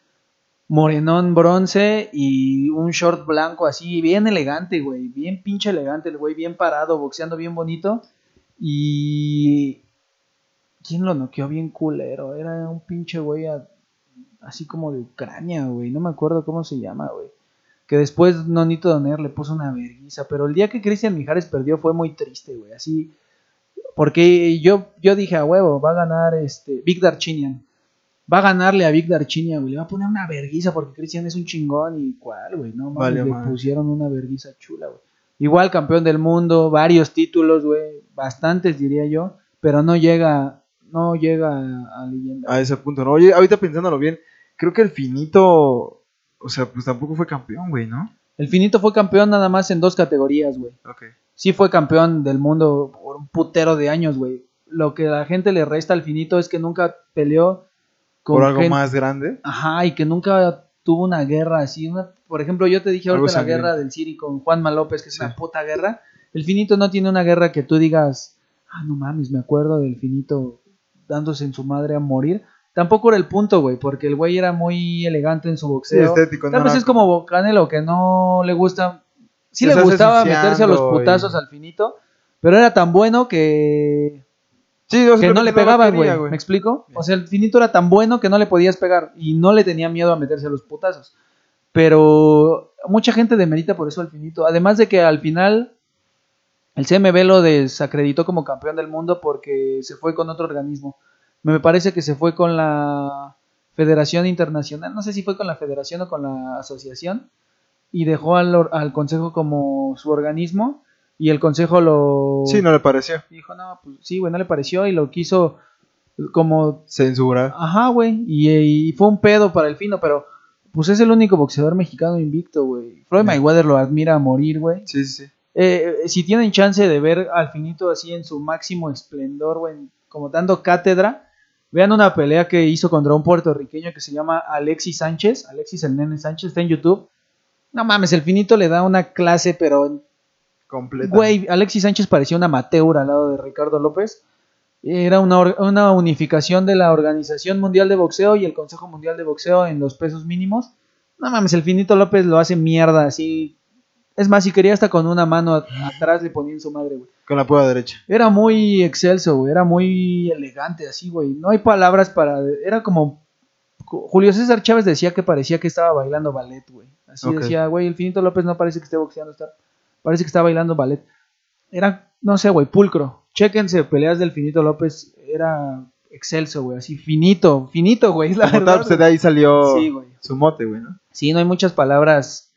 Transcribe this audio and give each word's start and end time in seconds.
Morenón 0.71 1.35
bronce 1.35 2.11
y 2.13 2.69
un 2.71 2.91
short 2.91 3.25
blanco 3.27 3.67
así, 3.67 4.03
bien 4.03 4.27
elegante, 4.27 4.81
güey. 4.81 5.09
Bien 5.09 5.43
pinche 5.43 5.71
elegante 5.71 6.09
el 6.11 6.19
güey, 6.19 6.35
bien 6.35 6.57
parado, 6.57 6.99
boxeando 6.99 7.37
bien 7.37 7.55
bonito. 7.55 8.03
Y... 8.59 9.81
¿Quién 10.87 11.05
lo 11.05 11.15
noqueó 11.15 11.49
bien 11.49 11.69
culero? 11.69 12.35
Era 12.35 12.69
un 12.69 12.81
pinche 12.81 13.19
güey 13.19 13.47
a- 13.47 13.69
así 14.41 14.67
como 14.67 14.93
de 14.93 15.01
Ucrania, 15.01 15.67
güey. 15.67 15.91
No 15.91 16.01
me 16.01 16.09
acuerdo 16.09 16.45
cómo 16.45 16.65
se 16.65 16.79
llama, 16.79 17.09
güey 17.09 17.29
que 17.89 17.97
después 17.97 18.47
Nonito 18.47 18.91
Doner 18.91 19.19
le 19.19 19.31
puso 19.31 19.55
una 19.55 19.73
vergüenza, 19.73 20.29
pero 20.29 20.47
el 20.47 20.55
día 20.55 20.69
que 20.69 20.83
Cristian 20.83 21.17
Mijares 21.17 21.47
perdió 21.47 21.79
fue 21.79 21.95
muy 21.95 22.15
triste, 22.15 22.55
güey, 22.55 22.75
así, 22.75 23.11
porque 23.97 24.61
yo, 24.61 24.89
yo 25.03 25.17
dije 25.17 25.37
a 25.37 25.45
huevo, 25.45 25.81
va 25.81 25.93
a 25.93 26.07
ganar 26.07 26.35
este, 26.35 26.83
Big 26.85 27.01
Darchinian, 27.01 27.65
va 28.31 28.39
a 28.41 28.43
ganarle 28.43 28.85
a 28.85 28.91
Big 28.91 29.09
Darchinian, 29.09 29.63
güey, 29.63 29.73
le 29.73 29.79
va 29.79 29.85
a 29.85 29.89
poner 29.89 30.07
una 30.07 30.27
vergüenza 30.27 30.75
porque 30.75 31.01
Cristian 31.01 31.27
es 31.27 31.35
un 31.35 31.47
chingón 31.47 31.99
y 31.99 32.13
cuál, 32.19 32.59
güey, 32.59 32.73
no 32.75 32.93
Vale, 32.93 33.25
le 33.25 33.33
pusieron 33.49 33.89
una 33.89 34.07
vergüenza 34.09 34.51
chula, 34.59 34.87
güey. 34.89 35.01
Igual 35.39 35.71
campeón 35.71 36.05
del 36.05 36.19
mundo, 36.19 36.71
varios 36.71 37.13
títulos, 37.13 37.65
güey, 37.65 38.03
bastantes 38.15 38.79
diría 38.79 39.07
yo, 39.07 39.37
pero 39.61 39.83
no 39.83 39.97
llega, 39.97 40.65
no 40.91 41.15
llega 41.15 41.49
a, 41.49 42.03
a 42.03 42.07
leyenda. 42.11 42.53
a 42.53 42.61
ese 42.61 42.77
punto, 42.77 43.05
¿no? 43.05 43.13
Oye, 43.13 43.33
ahorita 43.33 43.57
pensándolo 43.57 43.99
bien, 43.99 44.19
creo 44.57 44.73
que 44.73 44.83
el 44.83 44.91
finito, 44.91 46.03
o 46.39 46.49
sea, 46.49 46.67
pues 46.67 46.85
tampoco 46.85 47.15
fue 47.15 47.27
campeón, 47.27 47.71
güey, 47.71 47.87
¿no? 47.87 48.11
El 48.37 48.47
Finito 48.47 48.79
fue 48.79 48.93
campeón 48.93 49.31
nada 49.31 49.49
más 49.49 49.69
en 49.73 49.81
dos 49.81 49.97
categorías, 49.97 50.57
güey. 50.57 50.73
Ok. 50.89 51.03
sí 51.35 51.53
fue 51.53 51.71
campeón 51.71 52.23
del 52.23 52.39
mundo 52.39 52.93
por 53.03 53.17
un 53.17 53.27
putero 53.27 53.75
de 53.75 53.89
años, 53.89 54.17
güey. 54.17 54.45
Lo 54.67 54.95
que 54.95 55.05
la 55.05 55.25
gente 55.25 55.51
le 55.51 55.65
resta 55.65 55.93
al 55.93 56.03
finito 56.03 56.39
es 56.39 56.49
que 56.49 56.61
nunca 56.61 56.95
peleó 57.15 57.67
con 58.23 58.37
Por 58.37 58.45
algo 58.45 58.69
más 58.69 58.95
grande. 58.95 59.41
Ajá, 59.43 59.85
y 59.87 59.93
que 59.97 60.05
nunca 60.05 60.68
tuvo 60.89 61.05
una 61.05 61.23
guerra 61.27 61.59
así. 61.59 61.87
Una... 61.87 62.09
Por 62.27 62.41
ejemplo, 62.41 62.67
yo 62.67 62.83
te 62.83 62.89
dije 62.89 63.11
ahorita 63.11 63.31
la 63.35 63.45
guerra 63.45 63.77
del 63.77 63.93
Siri 63.93 64.17
con 64.17 64.41
Juanma 64.41 64.71
López, 64.71 65.03
que 65.03 65.11
es 65.11 65.17
Sí. 65.17 65.23
una 65.23 65.37
puta 65.37 65.63
guerra. 65.63 66.01
El 66.33 66.45
finito 66.45 66.79
no 66.79 66.89
tiene 66.89 67.11
una 67.11 67.23
guerra 67.25 67.53
que 67.53 67.63
tú 67.63 67.77
digas, 67.77 68.39
ah, 68.73 68.83
no 68.87 68.95
mames, 68.95 69.31
me 69.31 69.39
acuerdo 69.39 69.81
del 69.81 69.97
finito 69.97 70.63
dándose 71.07 71.45
en 71.45 71.53
su 71.53 71.63
madre 71.63 71.95
a 71.95 71.99
morir. 72.01 72.43
Tampoco 72.73 73.11
era 73.11 73.19
el 73.19 73.27
punto, 73.27 73.61
güey, 73.61 73.77
porque 73.77 74.07
el 74.07 74.17
güey 74.17 74.39
era 74.39 74.53
muy 74.53 75.05
elegante 75.05 75.51
en 75.51 75.59
su 75.59 75.67
Sí, 75.67 75.73
boxeo. 75.73 76.05
estético. 76.07 76.51
Tal 76.51 76.63
vez 76.63 76.75
es 76.77 76.87
como 76.87 77.27
Canelo 77.27 77.69
que 77.69 77.83
no 77.83 78.41
le 78.47 78.55
gusta. 78.55 79.03
Sí 79.51 79.67
le 79.67 79.79
gustaba 79.83 80.25
meterse 80.25 80.65
a 80.65 80.67
los 80.67 80.79
y- 80.81 80.99
putazos 80.99 81.35
al 81.35 81.49
finito, 81.49 81.97
pero 82.41 82.57
era 82.57 82.73
tan 82.73 82.95
bueno 82.95 83.29
que, 83.29 84.25
Sí, 84.89 85.07
que 85.21 85.33
no 85.33 85.43
le 85.43 85.53
quería, 85.55 86.17
güey. 86.17 86.31
¿Me 86.31 86.37
explico? 86.37 86.87
O 86.95 87.03
sea, 87.03 87.15
el 87.15 87.29
finito 87.29 87.59
era 87.59 87.71
tan 87.71 87.91
bueno 87.91 88.21
que 88.21 88.29
no 88.29 88.39
le 88.39 88.47
podías 88.47 88.77
pegar 88.77 89.13
y 89.17 89.35
no 89.35 89.53
le 89.53 89.63
tenía 89.63 89.89
miedo 89.89 90.13
a 90.13 90.17
meterse 90.17 90.47
a 90.47 90.51
los 90.51 90.63
putazos. 90.63 91.15
Pero 91.73 92.73
mucha 92.87 93.13
gente 93.13 93.37
demerita 93.37 93.77
por 93.77 93.89
eso 93.89 94.01
al 94.01 94.09
finito. 94.09 94.47
Además 94.47 94.79
de 94.79 94.89
que 94.89 95.03
al 95.03 95.21
final 95.21 95.75
el 96.75 96.87
CMB 96.87 97.25
lo 97.25 97.43
desacreditó 97.43 98.25
como 98.25 98.45
campeón 98.45 98.77
del 98.77 98.89
mundo 98.89 99.21
porque 99.21 99.81
se 99.83 99.97
fue 99.97 100.15
con 100.15 100.31
otro 100.31 100.47
organismo. 100.47 100.97
Me 101.43 101.61
parece 101.61 101.93
que 101.93 102.03
se 102.03 102.15
fue 102.15 102.35
con 102.35 102.57
la 102.57 103.37
Federación 103.75 104.27
Internacional, 104.27 104.95
no 104.95 105.03
sé 105.03 105.13
si 105.13 105.23
fue 105.23 105.37
con 105.37 105.47
la 105.47 105.57
Federación 105.57 106.01
o 106.01 106.09
con 106.09 106.23
la 106.23 106.59
Asociación, 106.59 107.31
y 107.93 108.05
dejó 108.05 108.37
al 108.37 108.93
Consejo 108.93 109.33
como 109.33 109.95
su 109.97 110.11
organismo, 110.11 110.83
y 111.19 111.31
el 111.31 111.41
Consejo 111.41 111.81
lo... 111.81 112.45
Sí, 112.47 112.63
no 112.63 112.73
le 112.73 112.81
pareció. 112.81 113.23
Dijo, 113.29 113.55
no, 113.55 113.81
pues 113.83 113.97
sí, 114.01 114.19
güey, 114.19 114.33
no 114.33 114.39
le 114.39 114.45
pareció, 114.45 114.87
y 114.87 114.93
lo 114.93 115.11
quiso 115.11 115.59
como... 116.33 116.85
Censura. 116.87 117.55
Ajá, 117.57 117.89
güey, 117.89 118.25
y, 118.27 118.51
y 118.89 118.93
fue 118.93 119.09
un 119.09 119.21
pedo 119.21 119.53
para 119.53 119.69
el 119.69 119.77
fino, 119.77 120.01
pero 120.01 120.27
pues 120.73 120.89
es 120.91 121.01
el 121.01 121.11
único 121.11 121.37
boxeador 121.37 121.75
mexicano 121.75 122.19
invicto, 122.21 122.65
güey. 122.65 123.05
Floyd. 123.09 123.25
Mayweather 123.25 123.65
lo 123.65 123.77
admira 123.77 124.15
a 124.15 124.19
morir, 124.19 124.61
güey. 124.61 124.83
Sí, 124.87 125.05
sí, 125.05 125.25
sí. 125.25 125.33
Eh, 125.55 126.03
si 126.07 126.23
tienen 126.23 126.53
chance 126.53 126.87
de 126.87 127.01
ver 127.01 127.29
al 127.35 127.51
finito 127.51 127.91
así 127.91 128.13
en 128.13 128.23
su 128.23 128.39
máximo 128.39 128.91
esplendor, 128.91 129.59
güey, 129.59 129.75
como 130.09 130.29
dando 130.29 130.63
cátedra, 130.63 131.29
vean 131.73 131.91
una 131.91 132.15
pelea 132.15 132.47
que 132.47 132.65
hizo 132.65 132.91
contra 132.91 133.15
un 133.15 133.25
puertorriqueño 133.25 133.93
que 133.93 134.01
se 134.01 134.13
llama 134.13 134.39
Alexis 134.39 134.99
Sánchez, 134.99 135.47
Alexis 135.47 135.83
el 135.83 135.97
nene 135.97 136.17
Sánchez, 136.17 136.49
está 136.49 136.61
en 136.61 136.69
YouTube. 136.69 137.09
No 137.73 137.85
mames, 137.85 138.13
el 138.13 138.23
finito 138.23 138.57
le 138.57 138.69
da 138.69 138.83
una 138.83 139.13
clase, 139.13 139.55
pero, 139.55 140.03
Completa. 140.69 141.15
güey, 141.15 141.47
Alexis 141.49 141.83
Sánchez 141.83 142.07
parecía 142.07 142.37
un 142.37 142.45
amateur 142.45 142.99
al 142.99 143.09
lado 143.09 143.31
de 143.31 143.43
Ricardo 143.43 143.79
López. 143.79 144.23
Era 144.83 145.19
una, 145.19 145.41
una 145.59 145.93
unificación 145.93 146.65
de 146.65 146.77
la 146.77 146.93
Organización 146.93 147.59
Mundial 147.59 147.89
de 147.89 147.97
Boxeo 147.97 148.37
y 148.37 148.45
el 148.45 148.55
Consejo 148.55 148.87
Mundial 148.87 149.17
de 149.17 149.25
Boxeo 149.25 149.67
en 149.67 149.81
los 149.81 149.95
pesos 149.95 150.25
mínimos. 150.25 150.73
No 151.19 151.31
mames, 151.31 151.53
el 151.53 151.63
finito 151.63 151.97
López 151.97 152.25
lo 152.25 152.39
hace 152.39 152.55
mierda 152.55 153.05
así. 153.05 153.59
Es 154.15 154.29
más, 154.29 154.45
si 154.45 154.53
quería 154.53 154.75
hasta 154.75 154.89
con 154.89 155.07
una 155.07 155.27
mano 155.27 155.65
atrás 155.85 156.23
le 156.23 156.31
ponía 156.31 156.53
en 156.53 156.61
su 156.61 156.71
madre, 156.71 156.97
güey. 156.97 157.09
Con 157.27 157.37
la 157.37 157.47
prueba 157.47 157.69
derecha. 157.69 157.99
Era 158.09 158.31
muy 158.31 158.83
excelso, 158.83 159.37
güey. 159.37 159.53
Era 159.53 159.63
muy 159.63 160.31
elegante, 160.31 160.89
así, 160.89 161.11
güey. 161.11 161.29
No 161.31 161.51
hay 161.51 161.59
palabras 161.59 162.11
para. 162.11 162.39
Era 162.65 162.83
como. 162.83 163.23
Julio 163.85 164.33
César 164.33 164.63
Chávez 164.63 164.85
decía 164.85 165.15
que 165.15 165.23
parecía 165.23 165.59
que 165.59 165.69
estaba 165.69 165.93
bailando 165.93 166.33
ballet, 166.33 166.65
güey. 166.71 166.89
Así 167.07 167.33
decía, 167.33 167.67
güey, 167.67 167.87
el 167.87 167.95
Finito 167.95 168.21
López 168.21 168.45
no 168.45 168.57
parece 168.57 168.81
que 168.81 168.85
esté 168.85 168.97
boxeando, 168.97 169.33
está, 169.33 169.47
parece 170.03 170.25
que 170.25 170.29
está 170.29 170.43
bailando 170.43 170.75
ballet. 170.75 171.05
Era, 171.71 172.13
no 172.21 172.39
sé, 172.39 172.51
güey, 172.51 172.67
pulcro. 172.67 173.25
Chéquense, 173.35 173.85
peleas 173.85 174.19
del 174.19 174.33
Finito 174.33 174.63
López. 174.63 175.15
Era 175.27 175.85
excelso, 176.11 176.63
güey. 176.63 176.79
Así, 176.79 176.97
finito, 176.97 177.69
finito, 177.73 178.13
güey. 178.13 178.35
La 178.35 178.47
Como 178.47 178.61
verdad, 178.61 178.75
tal, 178.77 178.87
pues, 178.87 178.99
de 178.99 179.05
ahí 179.05 179.19
salió 179.19 179.77
Sí, 179.77 179.93
su 180.21 180.37
mote, 180.37 180.65
güey, 180.65 180.81
¿no? 180.81 180.99
Sí, 181.13 181.33
no 181.33 181.39
hay 181.39 181.45
muchas 181.45 181.73
palabras 181.73 182.53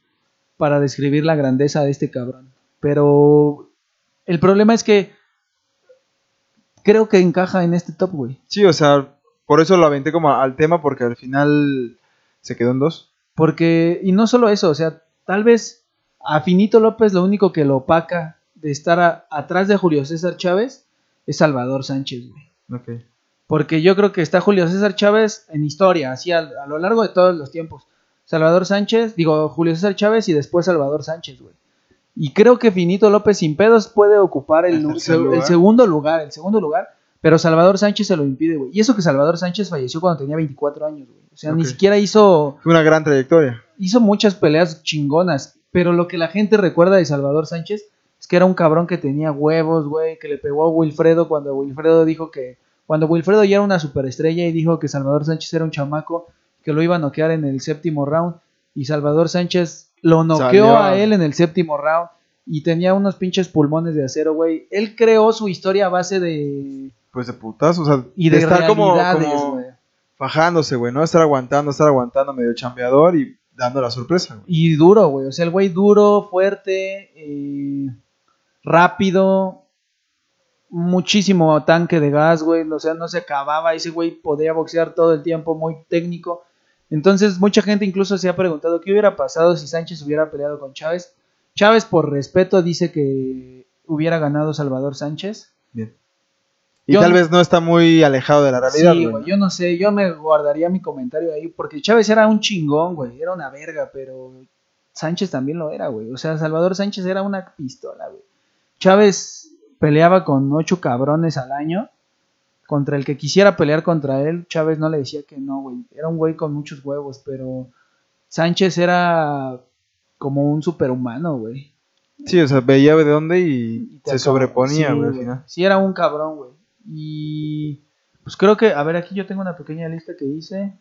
para 0.58 0.80
describir 0.80 1.26
la 1.26 1.36
grandeza 1.36 1.84
de 1.84 1.92
este 1.92 2.10
cabrón. 2.12 2.50
Pero 2.80 3.70
el 4.26 4.40
problema 4.40 4.74
es 4.74 4.84
que 4.84 5.12
creo 6.84 7.10
que 7.10 7.20
encaja 7.20 7.64
en 7.64 7.74
este 7.74 7.94
top, 7.94 8.12
güey. 8.12 8.40
Sí, 8.48 8.64
o 8.66 8.74
sea, 8.74 9.16
por 9.46 9.62
eso 9.62 9.78
lo 9.78 9.86
aventé 9.86 10.12
como 10.12 10.32
al 10.32 10.56
tema, 10.56 10.82
porque 10.82 11.04
al 11.04 11.16
final 11.16 11.98
se 12.42 12.56
quedó 12.56 12.72
en 12.72 12.80
dos. 12.80 13.12
Porque, 13.36 14.00
y 14.04 14.12
no 14.12 14.28
solo 14.28 14.50
eso, 14.50 14.70
o 14.70 14.76
sea, 14.76 15.02
tal 15.26 15.44
vez 15.44 15.86
a 16.26 16.42
Finito 16.42 16.80
López 16.80 17.14
lo 17.14 17.24
único 17.24 17.52
que 17.52 17.66
lo 17.66 17.78
opaca 17.78 18.38
de 18.56 18.72
estar 18.72 19.00
a- 19.00 19.26
atrás 19.30 19.68
de 19.68 19.78
Julio 19.78 20.06
César 20.06 20.38
Chávez 20.38 20.86
es 21.28 21.38
Salvador 21.38 21.84
Sánchez, 21.84 22.30
güey. 22.30 22.44
Ok. 22.82 23.04
Porque 23.48 23.82
yo 23.82 23.96
creo 23.96 24.12
que 24.12 24.22
está 24.22 24.40
Julio 24.40 24.68
César 24.68 24.96
Chávez 24.96 25.46
en 25.50 25.64
historia, 25.66 26.12
así 26.12 26.32
a, 26.32 26.40
a 26.40 26.68
lo 26.68 26.78
largo 26.80 27.02
de 27.04 27.10
todos 27.10 27.36
los 27.36 27.52
tiempos. 27.52 27.84
Salvador 28.26 28.66
Sánchez, 28.66 29.16
digo, 29.16 29.50
Julio 29.50 29.76
César 29.76 29.96
Chávez 29.96 30.30
y 30.30 30.34
después 30.34 30.66
Salvador 30.68 31.04
Sánchez, 31.04 31.42
güey. 31.42 31.54
Y 32.16 32.32
creo 32.34 32.60
que 32.60 32.72
Finito 32.72 33.10
López 33.10 33.38
sin 33.40 33.56
pedos 33.56 33.88
puede 33.88 34.18
ocupar 34.18 34.66
el, 34.66 34.86
segundo 35.42 35.86
lugar, 35.88 36.22
el 36.22 36.32
segundo 36.32 36.60
lugar, 36.62 36.90
pero 37.20 37.38
Salvador 37.38 37.78
Sánchez 37.78 38.08
se 38.08 38.16
lo 38.18 38.24
impide, 38.24 38.56
güey. 38.58 38.70
Y 38.74 38.80
eso 38.80 38.96
que 38.96 39.02
Salvador 39.02 39.38
Sánchez 39.38 39.70
falleció 39.70 40.00
cuando 40.02 40.20
tenía 40.20 40.36
24 40.38 40.86
años, 40.86 41.08
güey. 41.08 41.20
O 41.34 41.38
sea, 41.38 41.52
ni 41.54 41.66
siquiera 41.66 41.98
hizo 41.98 42.58
Fue 42.62 42.72
una 42.74 42.84
gran 42.84 43.04
trayectoria. 43.04 43.62
hizo 43.78 44.00
muchas 44.02 44.36
peleas 44.36 44.84
chingonas, 44.84 45.58
pero 45.72 45.94
lo 45.94 46.08
que 46.08 46.18
la 46.18 46.28
gente 46.28 46.58
recuerda 46.58 46.98
de 46.98 47.06
Salvador 47.06 47.48
Sánchez 47.48 47.84
es 48.20 48.28
que 48.28 48.36
era 48.36 48.46
un 48.46 48.54
cabrón 48.54 48.88
que 48.88 48.98
tenía 48.98 49.32
huevos, 49.32 49.88
güey, 49.88 50.20
que 50.20 50.28
le 50.28 50.38
pegó 50.38 50.66
a 50.66 50.70
Wilfredo 50.70 51.28
cuando 51.28 51.56
Wilfredo 51.56 52.06
dijo 52.06 52.30
que 52.30 52.58
cuando 52.86 53.08
Wilfredo 53.08 53.44
ya 53.44 53.56
era 53.56 53.64
una 53.64 53.80
superestrella 53.80 54.46
y 54.46 54.52
dijo 54.52 54.78
que 54.80 54.88
Salvador 54.88 55.26
Sánchez 55.26 55.54
era 55.54 55.64
un 55.64 55.72
chamaco 55.72 56.28
que 56.62 56.74
lo 56.74 56.84
iba 56.84 56.98
a 56.98 57.00
noquear 57.00 57.32
en 57.32 57.46
el 57.46 57.62
séptimo 57.62 58.06
round 58.06 58.36
y 58.76 58.86
Salvador 58.86 59.30
Sánchez 59.30 59.92
lo 60.02 60.24
noqueó 60.24 60.66
Salió. 60.66 60.78
a 60.78 60.96
él 60.96 61.14
en 61.14 61.22
el 61.22 61.34
séptimo 61.34 61.78
round 61.78 62.10
y 62.46 62.64
tenía 62.64 62.94
unos 62.94 63.16
pinches 63.16 63.48
pulmones 63.48 63.96
de 63.96 64.04
acero, 64.04 64.34
güey. 64.34 64.68
Él 64.72 64.96
creó 64.96 65.32
su 65.32 65.48
historia 65.48 65.86
a 65.86 65.90
base 65.90 66.20
de 66.20 66.92
Pues 67.12 67.28
de 67.28 67.34
putazo, 67.34 67.84
o 67.84 67.86
sea, 67.86 68.04
y 68.16 68.30
de, 68.30 68.40
estar 68.40 68.68
como, 68.68 68.94
como 68.94 69.64
fajándose, 70.18 70.76
güey, 70.76 70.94
¿no? 70.94 71.04
Estar 71.04 71.22
aguantando, 71.22 71.72
estar 71.72 71.88
aguantando 71.88 72.34
medio 72.34 72.54
chambeador 72.54 73.16
y 73.16 73.38
dando 73.54 73.82
la 73.82 73.92
sorpresa, 73.92 74.36
güey. 74.36 74.46
Y 74.48 74.76
duro, 74.76 75.08
güey. 75.08 75.28
O 75.28 75.32
sea, 75.32 75.46
el 75.46 75.52
güey 75.52 75.70
duro, 75.70 76.28
fuerte, 76.30 77.12
eh, 77.16 77.90
rápido, 78.64 79.64
muchísimo 80.70 81.64
tanque 81.64 82.00
de 82.00 82.10
gas, 82.10 82.44
güey. 82.44 82.70
O 82.70 82.80
sea, 82.80 82.94
no 82.94 83.08
se 83.08 83.20
acababa. 83.20 83.74
Ese 83.74 83.90
güey 83.90 84.12
podía 84.12 84.54
boxear 84.54 84.96
todo 84.96 85.14
el 85.14 85.24
tiempo, 85.24 85.56
muy 85.56 85.78
técnico. 85.88 86.44
Entonces, 86.90 87.40
mucha 87.40 87.62
gente 87.62 87.86
incluso 87.86 88.18
se 88.18 88.30
ha 88.30 88.36
preguntado 88.36 88.82
qué 88.82 88.92
hubiera 88.92 89.16
pasado 89.16 89.56
si 89.56 89.68
Sánchez 89.68 90.02
hubiera 90.02 90.30
peleado 90.30 90.60
con 90.60 90.74
Chávez. 90.74 91.14
Chávez, 91.56 91.86
por 91.86 92.12
respeto, 92.12 92.62
dice 92.62 92.92
que 92.92 93.66
hubiera 93.86 94.20
ganado 94.20 94.54
Salvador 94.54 94.96
Sánchez. 94.96 95.52
Bien. 95.72 95.94
Y 96.88 96.94
Yo- 96.94 97.02
tal 97.02 97.14
vez 97.14 97.30
no 97.32 97.40
está 97.40 97.60
muy 97.60 98.04
alejado 98.04 98.44
de 98.44 98.52
la 98.52 98.60
realidad, 98.60 98.94
Sí, 98.94 99.06
güey. 99.06 99.24
yo 99.26 99.38
no 99.38 99.50
sé, 99.50 99.78
yo 99.78 99.92
me 99.92 100.12
guardaría 100.12 100.70
mi 100.70 100.82
comentario 100.82 101.32
ahí, 101.34 101.48
porque 101.48 101.82
Chávez 101.82 102.10
era 102.10 102.28
un 102.28 102.40
chingón, 102.40 102.96
güey, 102.96 103.22
era 103.22 103.34
una 103.34 103.50
verga, 103.50 103.90
pero 103.94 104.32
Sánchez 104.94 105.30
también 105.32 105.58
lo 105.60 105.70
era, 105.72 105.88
güey. 105.88 106.12
O 106.12 106.18
sea, 106.18 106.38
Salvador 106.38 106.76
Sánchez 106.76 107.06
era 107.06 107.22
una 107.22 107.54
pistola, 107.56 108.08
güey. 108.08 108.22
Chávez 108.80 109.52
peleaba 109.80 110.26
con 110.26 110.52
ocho 110.54 110.82
cabrones 110.82 111.38
al 111.38 111.52
año, 111.52 111.90
contra 112.68 112.98
el 112.98 113.06
que 113.06 113.18
quisiera 113.18 113.56
pelear 113.58 113.84
contra 113.84 114.22
él, 114.22 114.46
Chávez 114.48 114.80
no 114.80 114.90
le 114.90 115.00
decía 115.00 115.22
que 115.24 115.38
no, 115.38 115.62
güey. 115.62 115.78
Era 115.96 116.08
un 116.08 116.18
güey 116.18 116.36
con 116.36 116.54
muchos 116.54 116.84
huevos, 116.84 117.22
pero 117.26 117.68
Sánchez 118.28 118.78
era 118.78 119.60
como 120.18 120.52
un 120.52 120.62
superhumano, 120.64 121.38
güey. 121.38 121.72
Sí, 122.26 122.40
o 122.40 122.48
sea, 122.48 122.62
veía 122.62 122.96
de 122.96 123.04
dónde 123.06 123.40
y, 123.40 124.00
se 124.06 124.12
acabó. 124.12 124.20
sobreponía, 124.20 124.90
Sí, 124.90 124.94
güey, 124.96 125.08
al 125.10 125.14
final. 125.16 125.44
Sí, 125.48 125.64
era 125.66 125.78
un 125.78 125.94
cabrón, 125.94 126.38
güey. 126.38 126.50
Y 126.88 127.82
pues 128.24 128.36
creo 128.38 128.58
que, 128.58 128.74
a 128.74 128.84
ver, 128.84 128.96
aquí 128.96 129.16
yo 129.16 129.26
tengo 129.26 129.42
una 129.42 129.58
pequeña 129.58 129.88
lista 129.90 130.14
que 130.18 130.26
hice. 130.26 130.74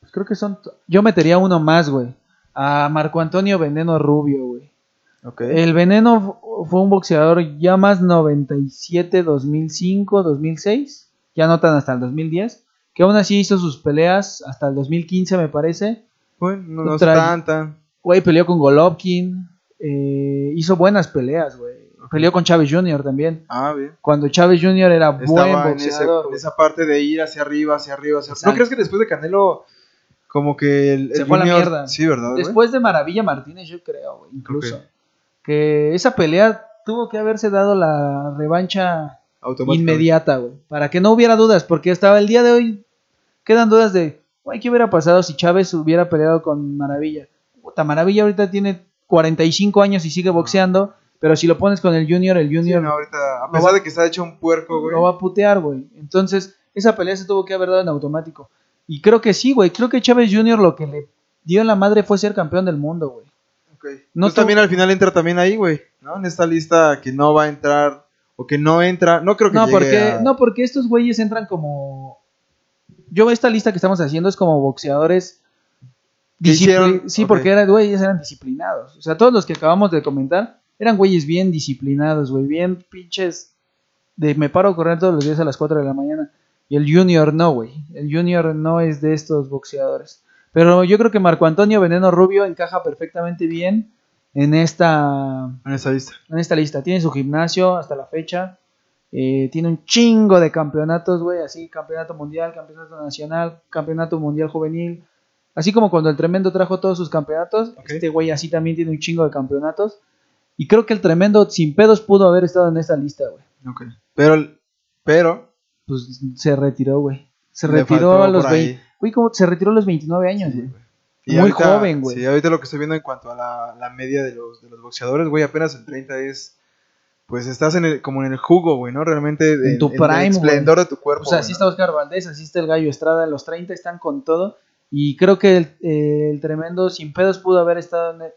Pues 0.00 0.12
creo 0.12 0.24
que 0.26 0.34
son. 0.34 0.58
Yo 0.88 1.02
metería 1.02 1.38
uno 1.38 1.60
más, 1.60 1.88
güey. 1.90 2.14
A 2.54 2.88
Marco 2.90 3.20
Antonio 3.20 3.58
Veneno 3.58 3.98
Rubio, 3.98 4.44
güey. 4.46 4.70
Ok. 5.24 5.42
El 5.42 5.74
Veneno 5.74 6.20
fu- 6.40 6.64
fue 6.66 6.80
un 6.82 6.90
boxeador 6.90 7.58
ya 7.58 7.76
más 7.76 8.00
97, 8.00 9.22
2005, 9.22 10.22
2006. 10.22 11.10
Ya 11.36 11.46
no 11.46 11.60
tan 11.60 11.74
hasta 11.76 11.92
el 11.92 12.00
2010. 12.00 12.64
Que 12.94 13.02
aún 13.04 13.16
así 13.16 13.38
hizo 13.38 13.58
sus 13.58 13.76
peleas 13.78 14.42
hasta 14.46 14.68
el 14.68 14.74
2015, 14.74 15.36
me 15.36 15.48
parece. 15.48 16.02
Bueno, 16.38 16.62
no, 16.66 16.84
no 16.84 16.96
Trae- 16.98 17.14
tan, 17.14 17.44
tan. 17.44 17.76
Güey, 18.02 18.20
peleó 18.22 18.46
con 18.46 18.58
Golovkin. 18.58 19.46
eh, 19.78 20.52
hizo 20.56 20.76
buenas 20.76 21.08
peleas, 21.08 21.56
güey. 21.56 21.79
Peleó 22.10 22.32
con 22.32 22.42
Chávez 22.44 22.68
Jr. 22.70 23.02
también. 23.04 23.44
Ah, 23.48 23.72
bien. 23.72 23.92
Cuando 24.00 24.28
Chávez 24.28 24.60
Jr. 24.60 24.90
era 24.92 25.10
buen 25.10 25.24
Estaba 25.24 25.70
en, 25.70 25.76
ese- 25.76 25.88
boxeador. 25.90 26.26
en 26.30 26.34
esa 26.34 26.56
parte 26.56 26.84
de 26.86 27.00
ir 27.00 27.22
hacia 27.22 27.42
arriba, 27.42 27.76
hacia 27.76 27.94
arriba, 27.94 28.18
hacia 28.18 28.32
arriba. 28.32 28.48
¿No 28.50 28.54
crees 28.54 28.68
que 28.68 28.76
después 28.76 28.98
de 29.00 29.06
Canelo, 29.06 29.64
como 30.26 30.56
que 30.56 30.94
el, 30.94 31.12
Se 31.14 31.22
el 31.22 31.28
fue 31.28 31.36
a 31.36 31.40
la 31.40 31.44
mierda. 31.44 31.88
Sí, 31.88 32.06
¿verdad? 32.06 32.34
Después 32.36 32.72
de 32.72 32.80
Maravilla 32.80 33.22
Martínez, 33.22 33.68
yo 33.68 33.82
creo, 33.82 34.26
incluso. 34.32 34.80
Que 35.44 35.94
esa 35.94 36.14
pelea 36.14 36.66
tuvo 36.84 37.08
que 37.08 37.18
haberse 37.18 37.48
dado 37.50 37.74
la 37.74 38.34
revancha 38.36 39.18
inmediata, 39.72 40.36
güey. 40.38 40.52
Para 40.68 40.90
que 40.90 41.00
no 41.00 41.12
hubiera 41.12 41.36
dudas, 41.36 41.64
porque 41.64 41.90
hasta 41.90 42.18
el 42.18 42.26
día 42.26 42.42
de 42.42 42.50
hoy 42.52 42.84
quedan 43.44 43.70
dudas 43.70 43.92
de, 43.92 44.20
güey, 44.44 44.60
¿qué 44.60 44.68
hubiera 44.68 44.90
pasado 44.90 45.22
si 45.22 45.34
Chávez 45.36 45.72
hubiera 45.74 46.08
peleado 46.08 46.42
con 46.42 46.76
Maravilla? 46.76 47.26
Puta, 47.62 47.84
Maravilla 47.84 48.22
ahorita 48.22 48.50
tiene 48.50 48.82
45 49.06 49.82
años 49.82 50.04
y 50.04 50.10
sigue 50.10 50.30
boxeando, 50.30 50.94
pero 51.20 51.36
si 51.36 51.46
lo 51.46 51.56
pones 51.58 51.80
con 51.80 51.94
el 51.94 52.10
Junior, 52.12 52.36
el 52.36 52.48
Sí, 52.48 52.56
Junior 52.56 52.82
no, 52.82 52.90
ahorita, 52.90 53.16
a 53.44 53.46
Lo 53.46 53.52
pesar 53.52 53.70
va- 53.70 53.74
de 53.74 53.82
que 53.82 53.88
está 53.88 54.04
hecho 54.06 54.22
un 54.24 54.38
puerco, 54.38 54.80
güey. 54.80 54.92
lo 54.94 55.02
va 55.02 55.10
a 55.10 55.18
putear, 55.18 55.60
güey. 55.60 55.86
Entonces, 55.96 56.56
esa 56.74 56.96
pelea 56.96 57.16
se 57.16 57.24
tuvo 57.26 57.44
que 57.44 57.54
haber 57.54 57.68
dado 57.68 57.82
en 57.82 57.88
automático. 57.88 58.50
Y 58.88 59.00
creo 59.00 59.20
que 59.20 59.32
sí, 59.34 59.52
güey. 59.52 59.70
Creo 59.70 59.88
que 59.88 60.00
Chávez 60.02 60.30
Jr. 60.34 60.58
lo 60.58 60.74
que 60.74 60.86
le 60.86 61.08
dio 61.44 61.60
en 61.60 61.66
la 61.68 61.76
madre 61.76 62.02
fue 62.02 62.18
ser 62.18 62.34
campeón 62.34 62.64
del 62.64 62.76
mundo, 62.76 63.10
güey. 63.10 63.26
Ok. 63.74 63.84
No 64.14 64.26
Pues 64.26 64.34
también 64.34 64.58
al 64.58 64.68
final 64.68 64.90
entra 64.90 65.12
también 65.12 65.38
ahí, 65.38 65.56
güey, 65.56 65.80
¿no? 66.00 66.16
En 66.16 66.24
esta 66.26 66.44
lista 66.46 67.00
que 67.02 67.12
no 67.12 67.32
va 67.34 67.44
a 67.44 67.48
entrar 67.48 68.04
o 68.36 68.46
que 68.46 68.58
no 68.58 68.82
entra, 68.82 69.20
no 69.20 69.36
creo 69.36 69.50
que 69.50 69.56
No 69.56 69.66
llegue 69.66 69.78
porque, 69.78 69.98
a- 70.02 70.20
no, 70.20 70.36
porque 70.36 70.62
estos 70.64 70.88
güeyes 70.88 71.18
entran 71.18 71.46
como. 71.46 72.18
Yo 73.10 73.30
esta 73.30 73.50
lista 73.50 73.72
que 73.72 73.76
estamos 73.78 74.00
haciendo 74.00 74.28
es 74.28 74.36
como 74.36 74.60
boxeadores. 74.60 75.40
¿Qué 76.42 76.50
discipli-? 76.52 77.02
Sí, 77.08 77.24
porque 77.26 77.50
eran 77.50 77.68
güeyes 77.68 78.00
eran 78.00 78.18
disciplinados. 78.18 78.96
O 78.96 79.02
sea, 79.02 79.16
todos 79.16 79.32
los 79.32 79.44
que 79.46 79.52
acabamos 79.52 79.90
de 79.90 80.02
comentar 80.02 80.59
eran 80.80 80.96
güeyes 80.96 81.26
bien 81.26 81.52
disciplinados, 81.52 82.32
güey. 82.32 82.46
Bien 82.46 82.76
pinches. 82.90 83.54
De 84.16 84.34
me 84.34 84.48
paro 84.48 84.70
a 84.70 84.74
correr 84.74 84.98
todos 84.98 85.14
los 85.14 85.24
días 85.24 85.38
a 85.38 85.44
las 85.44 85.58
4 85.58 85.78
de 85.78 85.84
la 85.84 85.92
mañana. 85.92 86.32
Y 86.70 86.76
el 86.76 86.90
Junior 86.90 87.34
no, 87.34 87.52
güey. 87.52 87.84
El 87.94 88.12
Junior 88.12 88.54
no 88.54 88.80
es 88.80 89.02
de 89.02 89.12
estos 89.12 89.50
boxeadores. 89.50 90.24
Pero 90.52 90.82
yo 90.82 90.96
creo 90.96 91.10
que 91.10 91.20
Marco 91.20 91.44
Antonio 91.44 91.80
Veneno 91.80 92.10
Rubio 92.10 92.46
encaja 92.46 92.82
perfectamente 92.82 93.46
bien 93.46 93.92
en 94.32 94.54
esta 94.54 95.50
en 95.66 95.72
esa 95.72 95.92
lista. 95.92 96.12
en 96.30 96.38
esta 96.38 96.56
lista. 96.56 96.82
Tiene 96.82 97.00
su 97.02 97.10
gimnasio 97.10 97.76
hasta 97.76 97.94
la 97.94 98.06
fecha. 98.06 98.58
Eh, 99.12 99.50
tiene 99.52 99.68
un 99.68 99.84
chingo 99.84 100.40
de 100.40 100.50
campeonatos, 100.50 101.22
güey. 101.22 101.42
Así, 101.42 101.68
campeonato 101.68 102.14
mundial, 102.14 102.54
campeonato 102.54 103.02
nacional, 103.02 103.60
campeonato 103.68 104.18
mundial 104.18 104.48
juvenil. 104.48 105.04
Así 105.54 105.72
como 105.72 105.90
cuando 105.90 106.08
el 106.08 106.16
Tremendo 106.16 106.50
trajo 106.52 106.80
todos 106.80 106.96
sus 106.96 107.10
campeonatos, 107.10 107.74
este 107.86 108.08
güey 108.08 108.30
así 108.30 108.48
también 108.48 108.76
tiene 108.76 108.92
un 108.92 108.98
chingo 108.98 109.24
de 109.24 109.30
campeonatos. 109.30 110.00
Y 110.60 110.68
creo 110.68 110.84
que 110.84 110.92
el 110.92 111.00
Tremendo, 111.00 111.48
sin 111.48 111.74
pedos, 111.74 112.02
pudo 112.02 112.28
haber 112.28 112.44
estado 112.44 112.68
en 112.68 112.76
esta 112.76 112.94
lista, 112.94 113.24
güey. 113.30 113.42
Ok. 113.66 113.82
Pero, 114.14 114.46
pero, 115.04 115.54
Pues 115.86 116.20
se 116.36 116.54
retiró, 116.54 117.00
güey. 117.00 117.30
Se 117.50 117.66
retiró 117.66 118.22
a 118.22 118.28
los 118.28 118.44
por 118.44 118.52
ahí. 118.52 118.66
20. 118.66 118.82
Güey, 119.00 119.12
¿cómo 119.12 119.30
se 119.32 119.46
retiró 119.46 119.70
a 119.70 119.74
los 119.74 119.86
29 119.86 120.28
años, 120.30 120.52
Sí, 120.52 120.58
güey? 120.60 121.40
Muy 121.40 121.50
joven, 121.50 122.02
güey. 122.02 122.16
Sí, 122.18 122.26
ahorita 122.26 122.50
lo 122.50 122.58
que 122.58 122.64
estoy 122.64 122.78
viendo 122.78 122.94
en 122.94 123.00
cuanto 123.00 123.30
a 123.30 123.34
la, 123.34 123.74
la 123.80 123.88
media 123.88 124.22
de 124.22 124.34
los, 124.34 124.60
de 124.60 124.68
los 124.68 124.82
boxeadores, 124.82 125.28
güey, 125.28 125.42
apenas 125.42 125.74
el 125.76 125.86
30 125.86 126.18
es. 126.18 126.58
Pues 127.24 127.46
estás 127.46 127.74
en 127.76 127.86
el, 127.86 128.02
como 128.02 128.22
en 128.22 128.32
el 128.32 128.38
jugo, 128.38 128.76
güey, 128.76 128.92
¿no? 128.92 129.02
Realmente 129.02 129.54
En 129.54 129.78
tu 129.78 129.88
prime, 129.88 130.26
el 130.26 130.32
esplendor 130.32 130.78
de 130.78 130.84
tu 130.84 130.96
cuerpo. 130.96 131.22
O 131.22 131.26
sea, 131.26 131.38
así 131.38 131.52
¿no? 131.52 131.54
está 131.54 131.66
Oscar 131.68 131.92
Valdés, 131.92 132.26
así 132.26 132.42
está 132.42 132.60
el 132.60 132.66
Gallo 132.66 132.90
Estrada, 132.90 133.24
en 133.24 133.30
los 133.30 133.46
30 133.46 133.72
están 133.72 133.98
con 133.98 134.24
todo. 134.24 134.58
Y 134.90 135.16
creo 135.16 135.38
que 135.38 135.56
el, 135.56 135.64
eh, 135.80 136.30
el 136.34 136.40
tremendo 136.42 136.90
sin 136.90 137.14
pedos 137.14 137.38
pudo 137.38 137.60
haber 137.60 137.78
estado 137.78 138.14
en 138.16 138.22
el- 138.22 138.32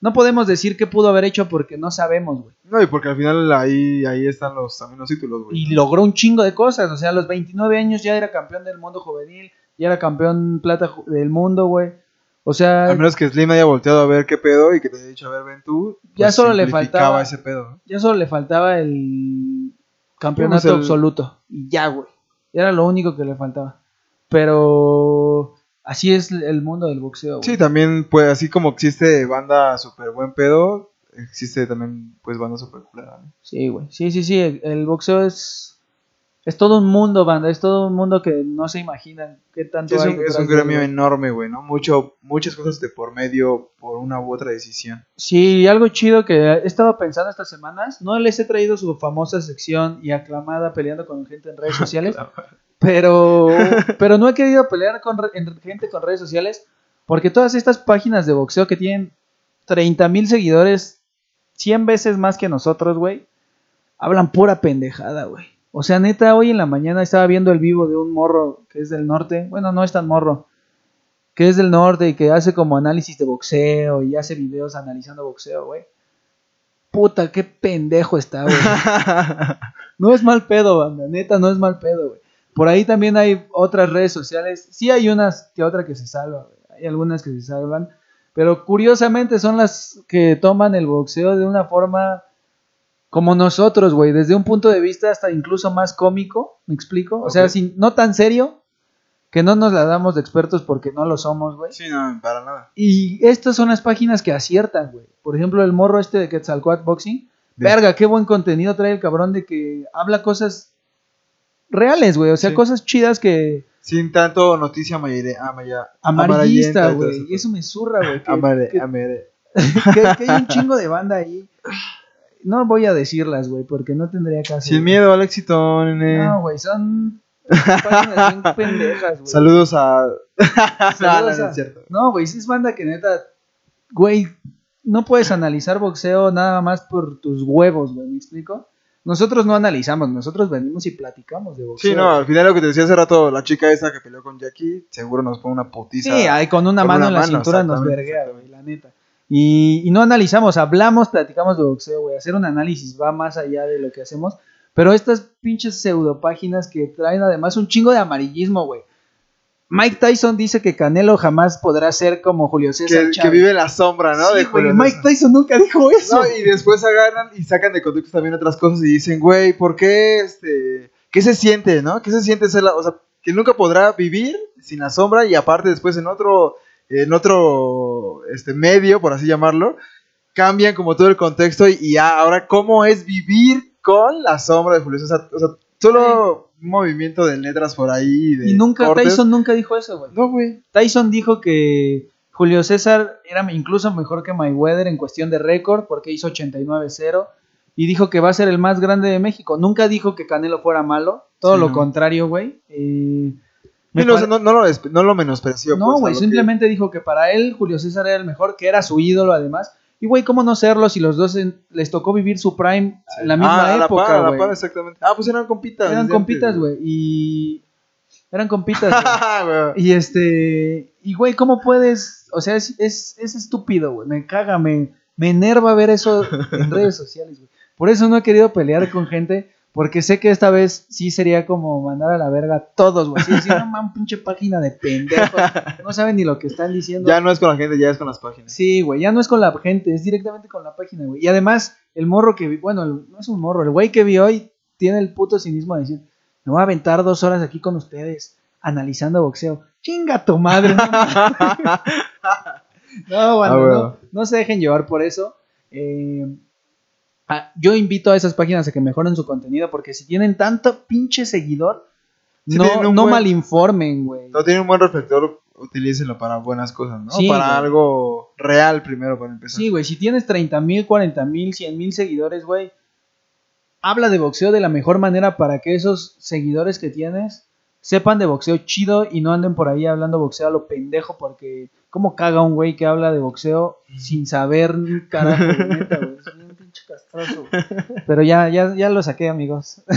No 0.00 0.12
podemos 0.12 0.46
decir 0.46 0.76
qué 0.76 0.86
pudo 0.86 1.08
haber 1.08 1.24
hecho 1.24 1.48
porque 1.48 1.78
no 1.78 1.90
sabemos, 1.90 2.42
güey. 2.42 2.54
No, 2.64 2.82
y 2.82 2.86
porque 2.86 3.08
al 3.08 3.16
final 3.16 3.50
ahí, 3.52 4.04
ahí 4.04 4.26
están 4.26 4.54
los, 4.54 4.78
también 4.78 4.98
los 5.00 5.08
títulos, 5.08 5.44
güey. 5.44 5.58
Y 5.62 5.66
logró 5.74 6.02
un 6.02 6.12
chingo 6.12 6.42
de 6.42 6.54
cosas. 6.54 6.90
O 6.90 6.96
sea, 6.96 7.10
a 7.10 7.12
los 7.12 7.26
29 7.26 7.78
años 7.78 8.02
ya 8.02 8.16
era 8.16 8.30
campeón 8.30 8.64
del 8.64 8.78
mundo 8.78 9.00
juvenil, 9.00 9.50
ya 9.78 9.86
era 9.88 9.98
campeón 9.98 10.60
plata 10.62 10.90
del 11.06 11.30
mundo, 11.30 11.66
güey. 11.66 11.92
O 12.44 12.52
sea, 12.54 12.84
Al 12.86 12.96
menos 12.98 13.16
que 13.16 13.28
Slim 13.28 13.50
haya 13.50 13.64
volteado 13.64 14.00
a 14.02 14.06
ver 14.06 14.24
qué 14.26 14.38
pedo 14.38 14.72
y 14.74 14.80
que 14.80 14.88
te 14.88 14.96
haya 14.98 15.06
dicho, 15.06 15.26
a 15.26 15.30
ver, 15.30 15.42
ven 15.44 15.62
tú. 15.64 15.98
Ya 16.14 16.30
solo 16.30 16.52
le 16.52 16.68
faltaba- 16.68 17.22
ese 17.22 17.38
pedo. 17.38 17.70
¿no? 17.70 17.80
ya 17.86 17.98
solo 17.98 18.18
le 18.18 18.26
faltaba 18.26 18.78
el 18.78 19.72
campeonato 20.20 20.62
Pues 20.62 20.64
el- 20.74 20.80
absoluto. 20.80 21.38
Y 21.48 21.68
ya, 21.68 21.88
güey. 21.88 22.06
Era 22.52 22.70
lo 22.70 22.86
único 22.86 23.16
que 23.16 23.24
le 23.24 23.34
faltaba. 23.34 23.80
Pero 24.28 25.55
así 25.86 26.12
es 26.12 26.30
el 26.30 26.60
mundo 26.60 26.88
del 26.88 27.00
boxeo, 27.00 27.38
güey. 27.38 27.48
Sí, 27.48 27.56
también, 27.56 28.04
pues, 28.04 28.28
así 28.28 28.50
como 28.50 28.68
existe 28.68 29.24
banda 29.24 29.78
super 29.78 30.10
buen 30.10 30.34
pedo, 30.34 30.90
existe 31.16 31.66
también, 31.66 32.14
pues, 32.22 32.36
banda 32.36 32.58
super 32.58 32.82
culera, 32.82 33.18
¿no? 33.22 33.32
Sí, 33.40 33.68
güey. 33.68 33.86
Sí, 33.90 34.10
sí, 34.10 34.22
sí. 34.22 34.38
El, 34.38 34.60
el 34.62 34.84
boxeo 34.86 35.24
es. 35.24 35.72
Es 36.44 36.56
todo 36.56 36.78
un 36.78 36.86
mundo, 36.86 37.24
banda, 37.24 37.50
es 37.50 37.58
todo 37.58 37.88
un 37.88 37.94
mundo 37.94 38.22
que 38.22 38.30
no 38.44 38.68
se 38.68 38.78
imaginan 38.78 39.40
qué 39.52 39.64
tanto 39.64 39.88
Sí, 39.88 39.96
es 39.96 40.06
hay 40.06 40.14
un, 40.16 40.24
es 40.26 40.38
un 40.38 40.46
gremio 40.46 40.76
güey. 40.76 40.88
enorme, 40.88 41.32
güey, 41.32 41.48
¿no? 41.50 41.60
Mucho, 41.60 42.14
muchas 42.22 42.54
cosas 42.54 42.78
de 42.78 42.88
por 42.88 43.12
medio 43.12 43.72
por 43.80 43.96
una 43.98 44.20
u 44.20 44.32
otra 44.32 44.52
decisión. 44.52 45.04
Sí, 45.16 45.66
algo 45.66 45.88
chido 45.88 46.24
que 46.24 46.34
he 46.36 46.64
estado 46.64 46.98
pensando 46.98 47.30
estas 47.30 47.50
semanas, 47.50 48.00
no 48.00 48.16
les 48.20 48.38
he 48.38 48.44
traído 48.44 48.76
su 48.76 48.96
famosa 48.96 49.42
sección 49.42 49.98
y 50.04 50.12
aclamada 50.12 50.72
peleando 50.72 51.04
con 51.04 51.26
gente 51.26 51.50
en 51.50 51.56
redes 51.56 51.74
sociales, 51.84 52.14
pero, 52.78 53.48
pero 53.98 54.18
no 54.18 54.28
he 54.28 54.34
querido 54.34 54.68
pelear 54.68 55.00
con 55.00 55.16
en- 55.34 55.60
gente 55.60 55.88
con 55.88 56.02
redes 56.02 56.20
sociales 56.20 56.66
porque 57.06 57.30
todas 57.30 57.54
estas 57.54 57.78
páginas 57.78 58.26
de 58.26 58.32
boxeo 58.32 58.66
que 58.66 58.76
tienen 58.76 59.12
30 59.66 60.08
mil 60.08 60.26
seguidores, 60.28 61.00
100 61.54 61.86
veces 61.86 62.18
más 62.18 62.36
que 62.36 62.48
nosotros, 62.48 62.98
güey, 62.98 63.26
hablan 63.98 64.30
pura 64.32 64.60
pendejada, 64.60 65.24
güey. 65.24 65.46
O 65.72 65.82
sea, 65.82 65.98
neta, 66.00 66.34
hoy 66.34 66.50
en 66.50 66.56
la 66.56 66.66
mañana 66.66 67.02
estaba 67.02 67.26
viendo 67.26 67.52
el 67.52 67.58
vivo 67.58 67.86
de 67.86 67.96
un 67.96 68.12
morro 68.12 68.62
que 68.70 68.80
es 68.80 68.90
del 68.90 69.06
norte, 69.06 69.46
bueno, 69.50 69.72
no 69.72 69.84
es 69.84 69.92
tan 69.92 70.06
morro, 70.06 70.46
que 71.34 71.48
es 71.48 71.56
del 71.56 71.70
norte 71.70 72.08
y 72.08 72.14
que 72.14 72.30
hace 72.30 72.54
como 72.54 72.76
análisis 72.76 73.18
de 73.18 73.24
boxeo 73.24 74.02
y 74.02 74.16
hace 74.16 74.34
videos 74.34 74.74
analizando 74.74 75.24
boxeo, 75.24 75.66
güey. 75.66 75.84
Puta, 76.90 77.30
qué 77.30 77.44
pendejo 77.44 78.16
está, 78.18 78.42
güey. 78.44 78.54
No 79.98 80.12
es 80.14 80.22
mal 80.22 80.46
pedo, 80.46 80.78
banda, 80.78 81.06
neta, 81.08 81.38
no 81.38 81.50
es 81.50 81.58
mal 81.58 81.78
pedo, 81.78 82.08
güey. 82.08 82.20
Por 82.56 82.68
ahí 82.68 82.86
también 82.86 83.18
hay 83.18 83.46
otras 83.52 83.90
redes 83.90 84.14
sociales. 84.14 84.66
Sí 84.70 84.90
hay 84.90 85.10
unas 85.10 85.52
que 85.54 85.62
otra 85.62 85.84
que 85.84 85.94
se 85.94 86.06
salva, 86.06 86.44
güey. 86.44 86.78
Hay 86.78 86.86
algunas 86.86 87.22
que 87.22 87.28
se 87.28 87.42
salvan. 87.42 87.90
Pero 88.32 88.64
curiosamente 88.64 89.38
son 89.38 89.58
las 89.58 90.00
que 90.08 90.36
toman 90.36 90.74
el 90.74 90.86
boxeo 90.86 91.36
de 91.36 91.44
una 91.44 91.64
forma 91.64 92.24
como 93.10 93.34
nosotros, 93.34 93.92
güey. 93.92 94.12
Desde 94.12 94.34
un 94.34 94.42
punto 94.42 94.70
de 94.70 94.80
vista 94.80 95.10
hasta 95.10 95.30
incluso 95.30 95.70
más 95.70 95.92
cómico, 95.92 96.62
¿me 96.64 96.74
explico? 96.74 97.20
O 97.20 97.28
sea, 97.28 97.50
sin, 97.50 97.74
no 97.76 97.92
tan 97.92 98.14
serio, 98.14 98.62
que 99.30 99.42
no 99.42 99.54
nos 99.54 99.74
la 99.74 99.84
damos 99.84 100.14
de 100.14 100.22
expertos 100.22 100.62
porque 100.62 100.92
no 100.92 101.04
lo 101.04 101.18
somos, 101.18 101.56
güey. 101.56 101.74
Sí, 101.74 101.90
no, 101.90 102.20
para 102.22 102.42
nada. 102.42 102.70
Y 102.74 103.22
estas 103.26 103.54
son 103.54 103.68
las 103.68 103.82
páginas 103.82 104.22
que 104.22 104.32
aciertan, 104.32 104.92
güey. 104.92 105.04
Por 105.22 105.36
ejemplo, 105.36 105.62
el 105.62 105.74
morro 105.74 106.00
este 106.00 106.16
de 106.16 106.30
Quetzalcoatl 106.30 106.84
Boxing. 106.84 107.28
Verga, 107.56 107.94
qué 107.94 108.06
buen 108.06 108.24
contenido 108.24 108.74
trae 108.76 108.92
el 108.92 109.00
cabrón 109.00 109.34
de 109.34 109.44
que 109.44 109.84
habla 109.92 110.22
cosas 110.22 110.72
reales, 111.76 112.16
güey. 112.18 112.30
O 112.30 112.36
sea, 112.36 112.50
Sí. 112.50 112.56
cosas 112.56 112.84
chidas 112.84 113.20
que 113.20 113.66
Sin 113.80 114.10
tanto 114.10 114.56
noticia 114.56 114.96
amarille- 114.98 115.36
amaya- 115.40 115.88
amarillista, 116.02 116.90
güey. 116.90 117.26
Y 117.28 117.34
eso 117.34 117.48
me 117.48 117.62
zurra, 117.62 118.00
güey. 118.00 118.22
Que, 118.22 118.30
Amare- 118.32 118.70
que- 118.70 118.80
amare- 118.80 119.26
que- 119.94 120.24
que 120.24 120.30
hay 120.30 120.40
un 120.42 120.46
chingo 120.48 120.76
de 120.76 120.88
banda 120.88 121.16
ahí. 121.16 121.46
No 122.44 122.64
voy 122.66 122.86
a 122.86 122.94
decirlas, 122.94 123.48
güey, 123.48 123.64
porque 123.64 123.94
no 123.94 124.08
tendría 124.10 124.42
caso. 124.42 124.60
Sin 124.68 124.84
miedo 124.84 125.12
al 125.12 125.22
éxito, 125.22 125.84
nene. 125.84 126.18
No, 126.24 126.40
güey, 126.42 126.58
son 126.58 127.20
páginas 127.48 128.32
bien 128.32 128.42
pendejas, 128.56 129.18
güey. 129.20 129.26
Saludos 129.26 129.72
a. 129.74 130.08
Saludos 130.38 131.00
no, 131.00 131.06
no, 131.06 131.10
a- 131.10 131.20
no 131.44 131.48
es 131.48 131.54
cierto. 131.54 131.80
No, 131.88 132.10
güey, 132.12 132.26
sí 132.26 132.38
es 132.38 132.46
banda 132.46 132.74
que 132.74 132.84
neta, 132.84 133.22
güey, 133.92 134.28
no 134.84 135.04
puedes 135.04 135.30
analizar 135.32 135.78
boxeo 135.78 136.30
nada 136.30 136.60
más 136.60 136.82
por 136.82 137.20
tus 137.20 137.42
huevos, 137.42 137.94
güey, 137.94 138.06
¿me 138.08 138.16
explico? 138.16 138.68
Nosotros 139.06 139.46
no 139.46 139.54
analizamos, 139.54 140.08
nosotros 140.08 140.50
venimos 140.50 140.84
y 140.84 140.90
platicamos 140.90 141.56
de 141.56 141.64
boxeo. 141.64 141.92
Sí, 141.92 141.96
no, 141.96 142.10
al 142.10 142.26
final 142.26 142.44
lo 142.44 142.54
que 142.54 142.60
te 142.60 142.66
decía 142.66 142.82
hace 142.82 142.96
rato, 142.96 143.30
la 143.30 143.44
chica 143.44 143.70
esa 143.70 143.92
que 143.92 144.00
peleó 144.00 144.20
con 144.20 144.36
Jackie, 144.36 144.84
seguro 144.90 145.22
nos 145.22 145.38
pone 145.38 145.52
una 145.52 145.70
putiza. 145.70 146.10
Sí, 146.10 146.26
ahí 146.26 146.48
con 146.48 146.66
una 146.66 146.82
con 146.82 146.88
mano 146.88 146.98
una 146.98 147.06
en 147.06 147.14
la 147.14 147.20
mano, 147.20 147.32
cintura 147.32 147.62
nos 147.62 147.84
verguea, 147.84 148.26
güey, 148.32 148.48
la 148.48 148.62
neta. 148.62 148.90
Y, 149.28 149.82
y 149.84 149.92
no 149.92 150.02
analizamos, 150.02 150.56
hablamos, 150.56 151.10
platicamos 151.10 151.56
de 151.56 151.62
boxeo, 151.62 152.00
güey. 152.00 152.16
Hacer 152.16 152.34
un 152.34 152.44
análisis 152.44 153.00
va 153.00 153.12
más 153.12 153.36
allá 153.36 153.64
de 153.66 153.78
lo 153.78 153.92
que 153.92 154.02
hacemos. 154.02 154.34
Pero 154.74 154.92
estas 154.92 155.20
pinches 155.40 155.80
pseudopáginas 155.80 156.66
que 156.66 156.88
traen 156.88 157.22
además 157.22 157.56
un 157.56 157.68
chingo 157.68 157.92
de 157.92 157.98
amarillismo, 157.98 158.66
güey. 158.66 158.80
Mike 159.68 159.96
Tyson 159.96 160.36
dice 160.36 160.62
que 160.62 160.76
Canelo 160.76 161.16
jamás 161.16 161.58
podrá 161.58 161.90
ser 161.90 162.20
como 162.20 162.48
Julio 162.48 162.72
César 162.72 163.10
que, 163.10 163.20
que 163.20 163.30
vive 163.30 163.52
la 163.52 163.68
sombra, 163.68 164.16
¿no? 164.16 164.28
Sí, 164.30 164.38
de 164.38 164.44
Julio 164.44 164.74
Mike 164.74 164.90
César. 164.90 165.02
Tyson 165.02 165.32
nunca 165.32 165.58
dijo 165.58 165.90
eso. 165.90 166.22
No, 166.22 166.26
y 166.36 166.42
después 166.42 166.84
agarran 166.84 167.30
y 167.36 167.42
sacan 167.42 167.72
de 167.72 167.82
contexto 167.82 168.12
también 168.12 168.34
otras 168.34 168.56
cosas 168.56 168.80
y 168.80 168.92
dicen, 168.92 169.18
güey, 169.18 169.52
¿por 169.52 169.74
qué 169.74 170.20
este. 170.20 170.90
¿Qué 171.10 171.22
se 171.22 171.34
siente, 171.34 171.82
no? 171.82 172.00
¿Qué 172.02 172.10
se 172.10 172.22
siente 172.22 172.48
ser 172.48 172.62
la. 172.62 172.74
O 172.74 172.82
sea, 172.82 172.94
que 173.22 173.32
nunca 173.32 173.54
podrá 173.54 173.92
vivir 173.92 174.36
sin 174.62 174.78
la 174.78 174.90
sombra 174.90 175.24
y 175.26 175.34
aparte 175.34 175.68
después 175.68 175.96
en 175.96 176.06
otro. 176.06 176.56
En 176.88 177.12
otro 177.12 178.20
este 178.32 178.54
medio, 178.54 179.00
por 179.00 179.12
así 179.12 179.26
llamarlo, 179.26 179.76
cambian 180.34 180.74
como 180.74 180.94
todo 180.94 181.08
el 181.08 181.16
contexto 181.16 181.66
y, 181.66 181.96
ahora, 181.96 182.46
¿cómo 182.46 182.84
es 182.84 183.04
vivir 183.04 183.72
con 183.82 184.22
la 184.22 184.38
sombra 184.38 184.76
de 184.76 184.84
Julio 184.84 185.00
César? 185.00 185.28
O 185.32 185.38
sea, 185.40 185.48
solo 185.80 186.45
movimiento 186.60 187.26
de 187.26 187.36
letras 187.36 187.74
por 187.74 187.90
ahí. 187.90 188.34
De 188.36 188.50
y 188.50 188.54
nunca, 188.54 188.86
cortes. 188.86 189.04
Tyson 189.04 189.30
nunca 189.30 189.52
dijo 189.54 189.76
eso, 189.76 189.98
güey. 189.98 190.10
No, 190.14 190.30
güey. 190.30 190.62
Tyson 190.72 191.10
dijo 191.10 191.40
que 191.40 192.08
Julio 192.32 192.62
César 192.62 193.20
era 193.28 193.50
incluso 193.52 193.92
mejor 193.94 194.22
que 194.22 194.32
Mayweather 194.32 194.86
en 194.86 194.96
cuestión 194.96 195.30
de 195.30 195.38
récord 195.38 195.84
porque 195.86 196.12
hizo 196.12 196.28
89-0 196.32 197.26
y 197.76 197.86
dijo 197.86 198.08
que 198.10 198.20
va 198.20 198.30
a 198.30 198.34
ser 198.34 198.48
el 198.48 198.58
más 198.58 198.80
grande 198.80 199.08
de 199.10 199.18
México. 199.18 199.58
Nunca 199.58 199.88
dijo 199.88 200.14
que 200.14 200.26
Canelo 200.26 200.60
fuera 200.60 200.82
malo, 200.82 201.24
todo 201.40 201.54
Sí, 201.54 201.60
lo 201.60 201.68
no. 201.68 201.74
contrario, 201.74 202.28
güey. 202.28 202.58
Eh, 202.68 203.32
no, 203.92 204.04
no, 204.26 204.38
no 204.38 204.52
lo, 204.52 204.62
no 204.90 205.02
lo 205.02 205.14
menospreció. 205.14 205.76
no, 205.76 205.86
pues, 205.86 206.00
güey, 206.00 206.14
que- 206.14 206.20
simplemente 206.20 206.66
dijo 206.66 206.90
que 206.90 207.00
para 207.00 207.32
él 207.32 207.54
Julio 207.58 207.78
César 207.78 208.06
era 208.06 208.16
el 208.16 208.24
mejor, 208.24 208.56
que 208.56 208.68
era 208.68 208.82
su 208.82 209.00
ídolo 209.00 209.32
además. 209.32 209.72
Y, 209.98 210.06
güey, 210.06 210.22
¿cómo 210.24 210.42
no 210.42 210.54
serlo 210.54 210.88
si 210.88 211.00
los 211.00 211.16
dos 211.16 211.36
en- 211.36 211.62
les 211.70 211.90
tocó 211.90 212.12
vivir 212.12 212.38
su 212.38 212.54
prime 212.56 213.02
en 213.20 213.28
la 213.28 213.36
misma 213.36 213.60
Ah, 213.62 213.74
a 213.74 213.76
la 213.78 213.84
época, 213.86 214.06
par, 214.06 214.16
a 214.26 214.30
la 214.30 214.36
par, 214.38 214.50
exactamente. 214.50 215.00
Ah, 215.02 215.12
pues 215.16 215.26
eran 215.28 215.46
compitas. 215.46 215.90
Eran 215.90 216.08
compitas, 216.08 216.58
güey. 216.58 216.76
Y... 216.82 217.64
Eran 218.30 218.48
compitas. 218.48 218.92
Y 219.76 219.92
este, 219.92 220.94
y 221.02 221.14
güey, 221.14 221.34
¿cómo 221.34 221.60
puedes? 221.60 222.28
O 222.32 222.40
sea, 222.40 222.56
es, 222.56 222.74
es, 222.78 223.16
es 223.18 223.34
estúpido, 223.34 223.92
güey. 223.92 224.08
Me 224.08 224.26
caga, 224.26 224.58
me, 224.58 224.92
me 225.16 225.30
enerva 225.30 225.74
ver 225.74 225.90
eso 225.90 226.24
en 226.52 226.70
redes 226.70 226.96
sociales, 226.96 227.38
güey. 227.38 227.50
Por 227.76 227.88
eso 227.88 228.08
no 228.08 228.16
he 228.16 228.22
querido 228.22 228.52
pelear 228.52 228.90
con 228.90 229.06
gente, 229.06 229.50
porque 229.76 230.00
sé 230.02 230.18
que 230.18 230.30
esta 230.30 230.50
vez 230.50 230.86
sí 230.88 231.10
sería 231.10 231.44
como 231.46 231.82
mandar 231.82 232.12
a 232.14 232.18
la 232.18 232.30
verga 232.30 232.56
a 232.56 232.60
todos, 232.64 233.10
güey. 233.10 233.22
Así 233.22 233.32
decir, 233.32 233.52
no 233.56 233.66
mames, 233.70 233.92
pinche 233.92 234.16
página 234.16 234.58
de 234.58 234.70
pendejos. 234.72 235.40
No 235.84 235.92
saben 235.92 236.16
ni 236.16 236.24
lo 236.24 236.38
que 236.38 236.46
están 236.46 236.72
diciendo. 236.72 237.06
Ya 237.08 237.20
no 237.20 237.30
es 237.30 237.38
con 237.38 237.50
la 237.50 237.56
gente, 237.56 237.78
ya 237.78 237.90
es 237.90 237.98
con 237.98 238.06
las 238.06 238.18
páginas. 238.18 238.50
Sí, 238.52 238.80
güey, 238.80 239.00
ya 239.02 239.12
no 239.12 239.20
es 239.20 239.28
con 239.28 239.38
la 239.40 239.52
gente, 239.62 239.94
es 239.94 240.02
directamente 240.02 240.48
con 240.48 240.64
la 240.64 240.74
página, 240.74 241.04
güey. 241.04 241.22
Y 241.22 241.28
además, 241.28 241.76
el 241.94 242.06
morro 242.06 242.34
que 242.34 242.48
vi, 242.48 242.56
bueno, 242.56 242.82
el- 242.84 243.04
no 243.10 243.20
es 243.20 243.28
un 243.28 243.38
morro, 243.38 243.62
el 243.62 243.70
güey 243.70 243.92
que 243.92 244.02
vi 244.02 244.16
hoy 244.18 244.50
tiene 244.78 244.98
el 244.98 245.12
puto 245.12 245.38
cinismo 245.38 245.74
de 245.74 245.82
decir, 245.82 246.00
me 246.44 246.52
voy 246.52 246.60
a 246.60 246.64
aventar 246.64 247.04
dos 247.04 247.22
horas 247.22 247.42
aquí 247.42 247.60
con 247.60 247.76
ustedes 247.76 248.38
analizando 248.62 249.22
boxeo. 249.22 249.60
Chinga 249.82 250.24
tu 250.24 250.38
madre, 250.38 250.74
no, 250.74 250.84
no, 253.08 253.36
bueno, 253.38 253.54
Ah, 253.54 253.72
no, 253.72 253.96
no 254.12 254.26
se 254.26 254.36
dejen 254.38 254.60
llevar 254.60 254.86
por 254.86 255.02
eso. 255.02 255.34
Eh, 255.70 256.26
ah, 257.28 257.52
yo 257.56 257.74
invito 257.74 258.10
a 258.10 258.16
esas 258.16 258.34
páginas 258.34 258.66
a 258.68 258.72
que 258.72 258.80
mejoren 258.80 259.16
su 259.16 259.26
contenido 259.26 259.70
porque 259.70 259.94
si 259.94 260.06
tienen 260.06 260.36
tanto 260.36 260.84
pinche 260.86 261.26
seguidor, 261.26 261.88
no, 262.46 262.64
tienen 262.64 262.94
no 262.94 263.02
buen- 263.02 263.10
malinformen, 263.10 264.06
güey. 264.06 264.28
No 264.30 264.44
tiene 264.44 264.60
un 264.60 264.66
buen 264.66 264.80
reflector, 264.80 265.40
utilícenlo 265.56 266.16
para 266.18 266.36
buenas 266.38 266.72
cosas, 266.72 267.00
¿no? 267.02 267.10
Sí, 267.10 267.28
para 267.28 267.56
algo 267.58 268.32
real 268.36 268.82
primero 268.82 269.18
para 269.18 269.32
empezar. 269.32 269.56
Sí, 269.58 269.68
güey, 269.70 269.84
si 269.84 269.96
tienes 269.96 270.26
30 270.26 270.60
mil, 270.60 270.86
40 270.86 271.24
mil, 271.24 271.54
100 271.54 271.76
mil 271.76 271.92
seguidores, 271.92 272.44
güey, 272.44 272.70
habla 273.82 274.08
de 274.08 274.18
boxeo 274.18 274.52
de 274.52 274.60
la 274.60 274.68
mejor 274.68 274.98
manera 274.98 275.36
para 275.36 275.60
que 275.60 275.74
esos 275.74 276.16
seguidores 276.18 276.78
que 276.78 276.90
tienes 276.90 277.46
sepan 277.80 278.18
de 278.18 278.26
boxeo 278.26 278.56
chido 278.58 279.06
y 279.10 279.20
no 279.20 279.32
anden 279.32 279.54
por 279.54 279.68
ahí 279.68 279.86
hablando 279.86 280.18
boxeo 280.18 280.48
a 280.48 280.50
lo 280.50 280.66
pendejo 280.66 281.16
porque 281.18 281.70
cómo 281.88 282.16
caga 282.16 282.42
un 282.42 282.54
güey 282.54 282.74
que 282.76 282.84
habla 282.86 283.12
de 283.12 283.20
boxeo 283.20 283.78
sin 283.96 284.26
saber 284.26 284.76
ni 284.76 285.02
carajo, 285.08 285.44
neta, 285.44 285.96
güey, 285.98 286.16
castroso. 286.86 287.46
Pero 288.06 288.22
ya, 288.22 288.48
ya, 288.48 288.74
ya 288.74 288.88
lo 288.90 289.02
saqué, 289.02 289.28
amigos. 289.28 289.82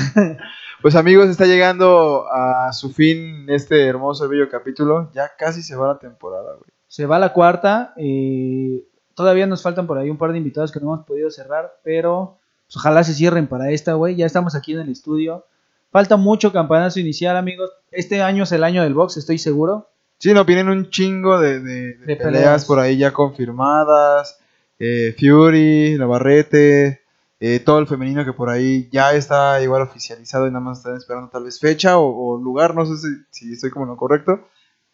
Pues 0.81 0.95
amigos, 0.95 1.27
está 1.27 1.45
llegando 1.45 2.25
a 2.31 2.71
su 2.71 2.93
fin 2.93 3.45
este 3.49 3.85
hermoso 3.85 4.23
y 4.25 4.29
bello 4.29 4.49
capítulo. 4.49 5.11
Ya 5.13 5.29
casi 5.37 5.61
se 5.61 5.75
va 5.75 5.87
la 5.89 5.99
temporada, 5.99 6.53
güey. 6.53 6.69
Se 6.87 7.05
va 7.05 7.19
la 7.19 7.33
cuarta, 7.33 7.93
eh, 7.97 8.85
todavía 9.13 9.45
nos 9.45 9.61
faltan 9.61 9.87
por 9.87 9.97
ahí 9.97 10.09
un 10.09 10.17
par 10.17 10.31
de 10.31 10.37
invitados 10.37 10.71
que 10.71 10.79
no 10.79 10.93
hemos 10.93 11.05
podido 11.05 11.29
cerrar, 11.31 11.73
pero 11.83 12.37
pues, 12.65 12.77
ojalá 12.77 13.03
se 13.03 13.13
cierren 13.13 13.47
para 13.47 13.71
esta, 13.71 13.91
güey. 13.95 14.15
Ya 14.15 14.25
estamos 14.25 14.55
aquí 14.55 14.71
en 14.71 14.79
el 14.79 14.89
estudio. 14.89 15.45
Falta 15.91 16.15
mucho 16.15 16.53
campanazo 16.53 17.01
inicial, 17.01 17.35
amigos. 17.35 17.69
Este 17.91 18.21
año 18.21 18.43
es 18.43 18.51
el 18.53 18.63
año 18.63 18.81
del 18.81 18.93
box, 18.93 19.17
estoy 19.17 19.37
seguro. 19.37 19.89
Sí, 20.17 20.33
no, 20.33 20.45
vienen 20.45 20.69
un 20.69 20.89
chingo 20.89 21.41
de, 21.41 21.59
de- 21.59 21.93
de 21.95 22.05
De 22.05 22.15
peleas, 22.15 22.23
peleas. 22.23 22.65
por 22.65 22.79
ahí 22.79 22.97
ya 22.97 23.11
confirmadas. 23.11 24.39
Eh, 24.79 25.15
Fury, 25.19 25.97
Navarrete, 25.99 27.01
eh, 27.39 27.59
todo 27.59 27.79
el 27.79 27.87
femenino 27.87 28.23
que 28.25 28.33
por 28.33 28.49
ahí 28.49 28.89
ya 28.91 29.13
está 29.13 29.61
igual 29.61 29.81
oficializado 29.81 30.47
y 30.47 30.51
nada 30.51 30.61
más 30.63 30.79
están 30.79 30.95
esperando 30.97 31.29
tal 31.29 31.43
vez 31.43 31.59
fecha 31.59 31.97
o, 31.97 32.05
o 32.35 32.37
lugar, 32.41 32.75
no 32.75 32.85
sé 32.85 32.95
si, 32.97 33.07
si 33.29 33.53
estoy 33.53 33.69
como 33.71 33.85
en 33.85 33.91
lo 33.91 33.97
correcto. 33.97 34.47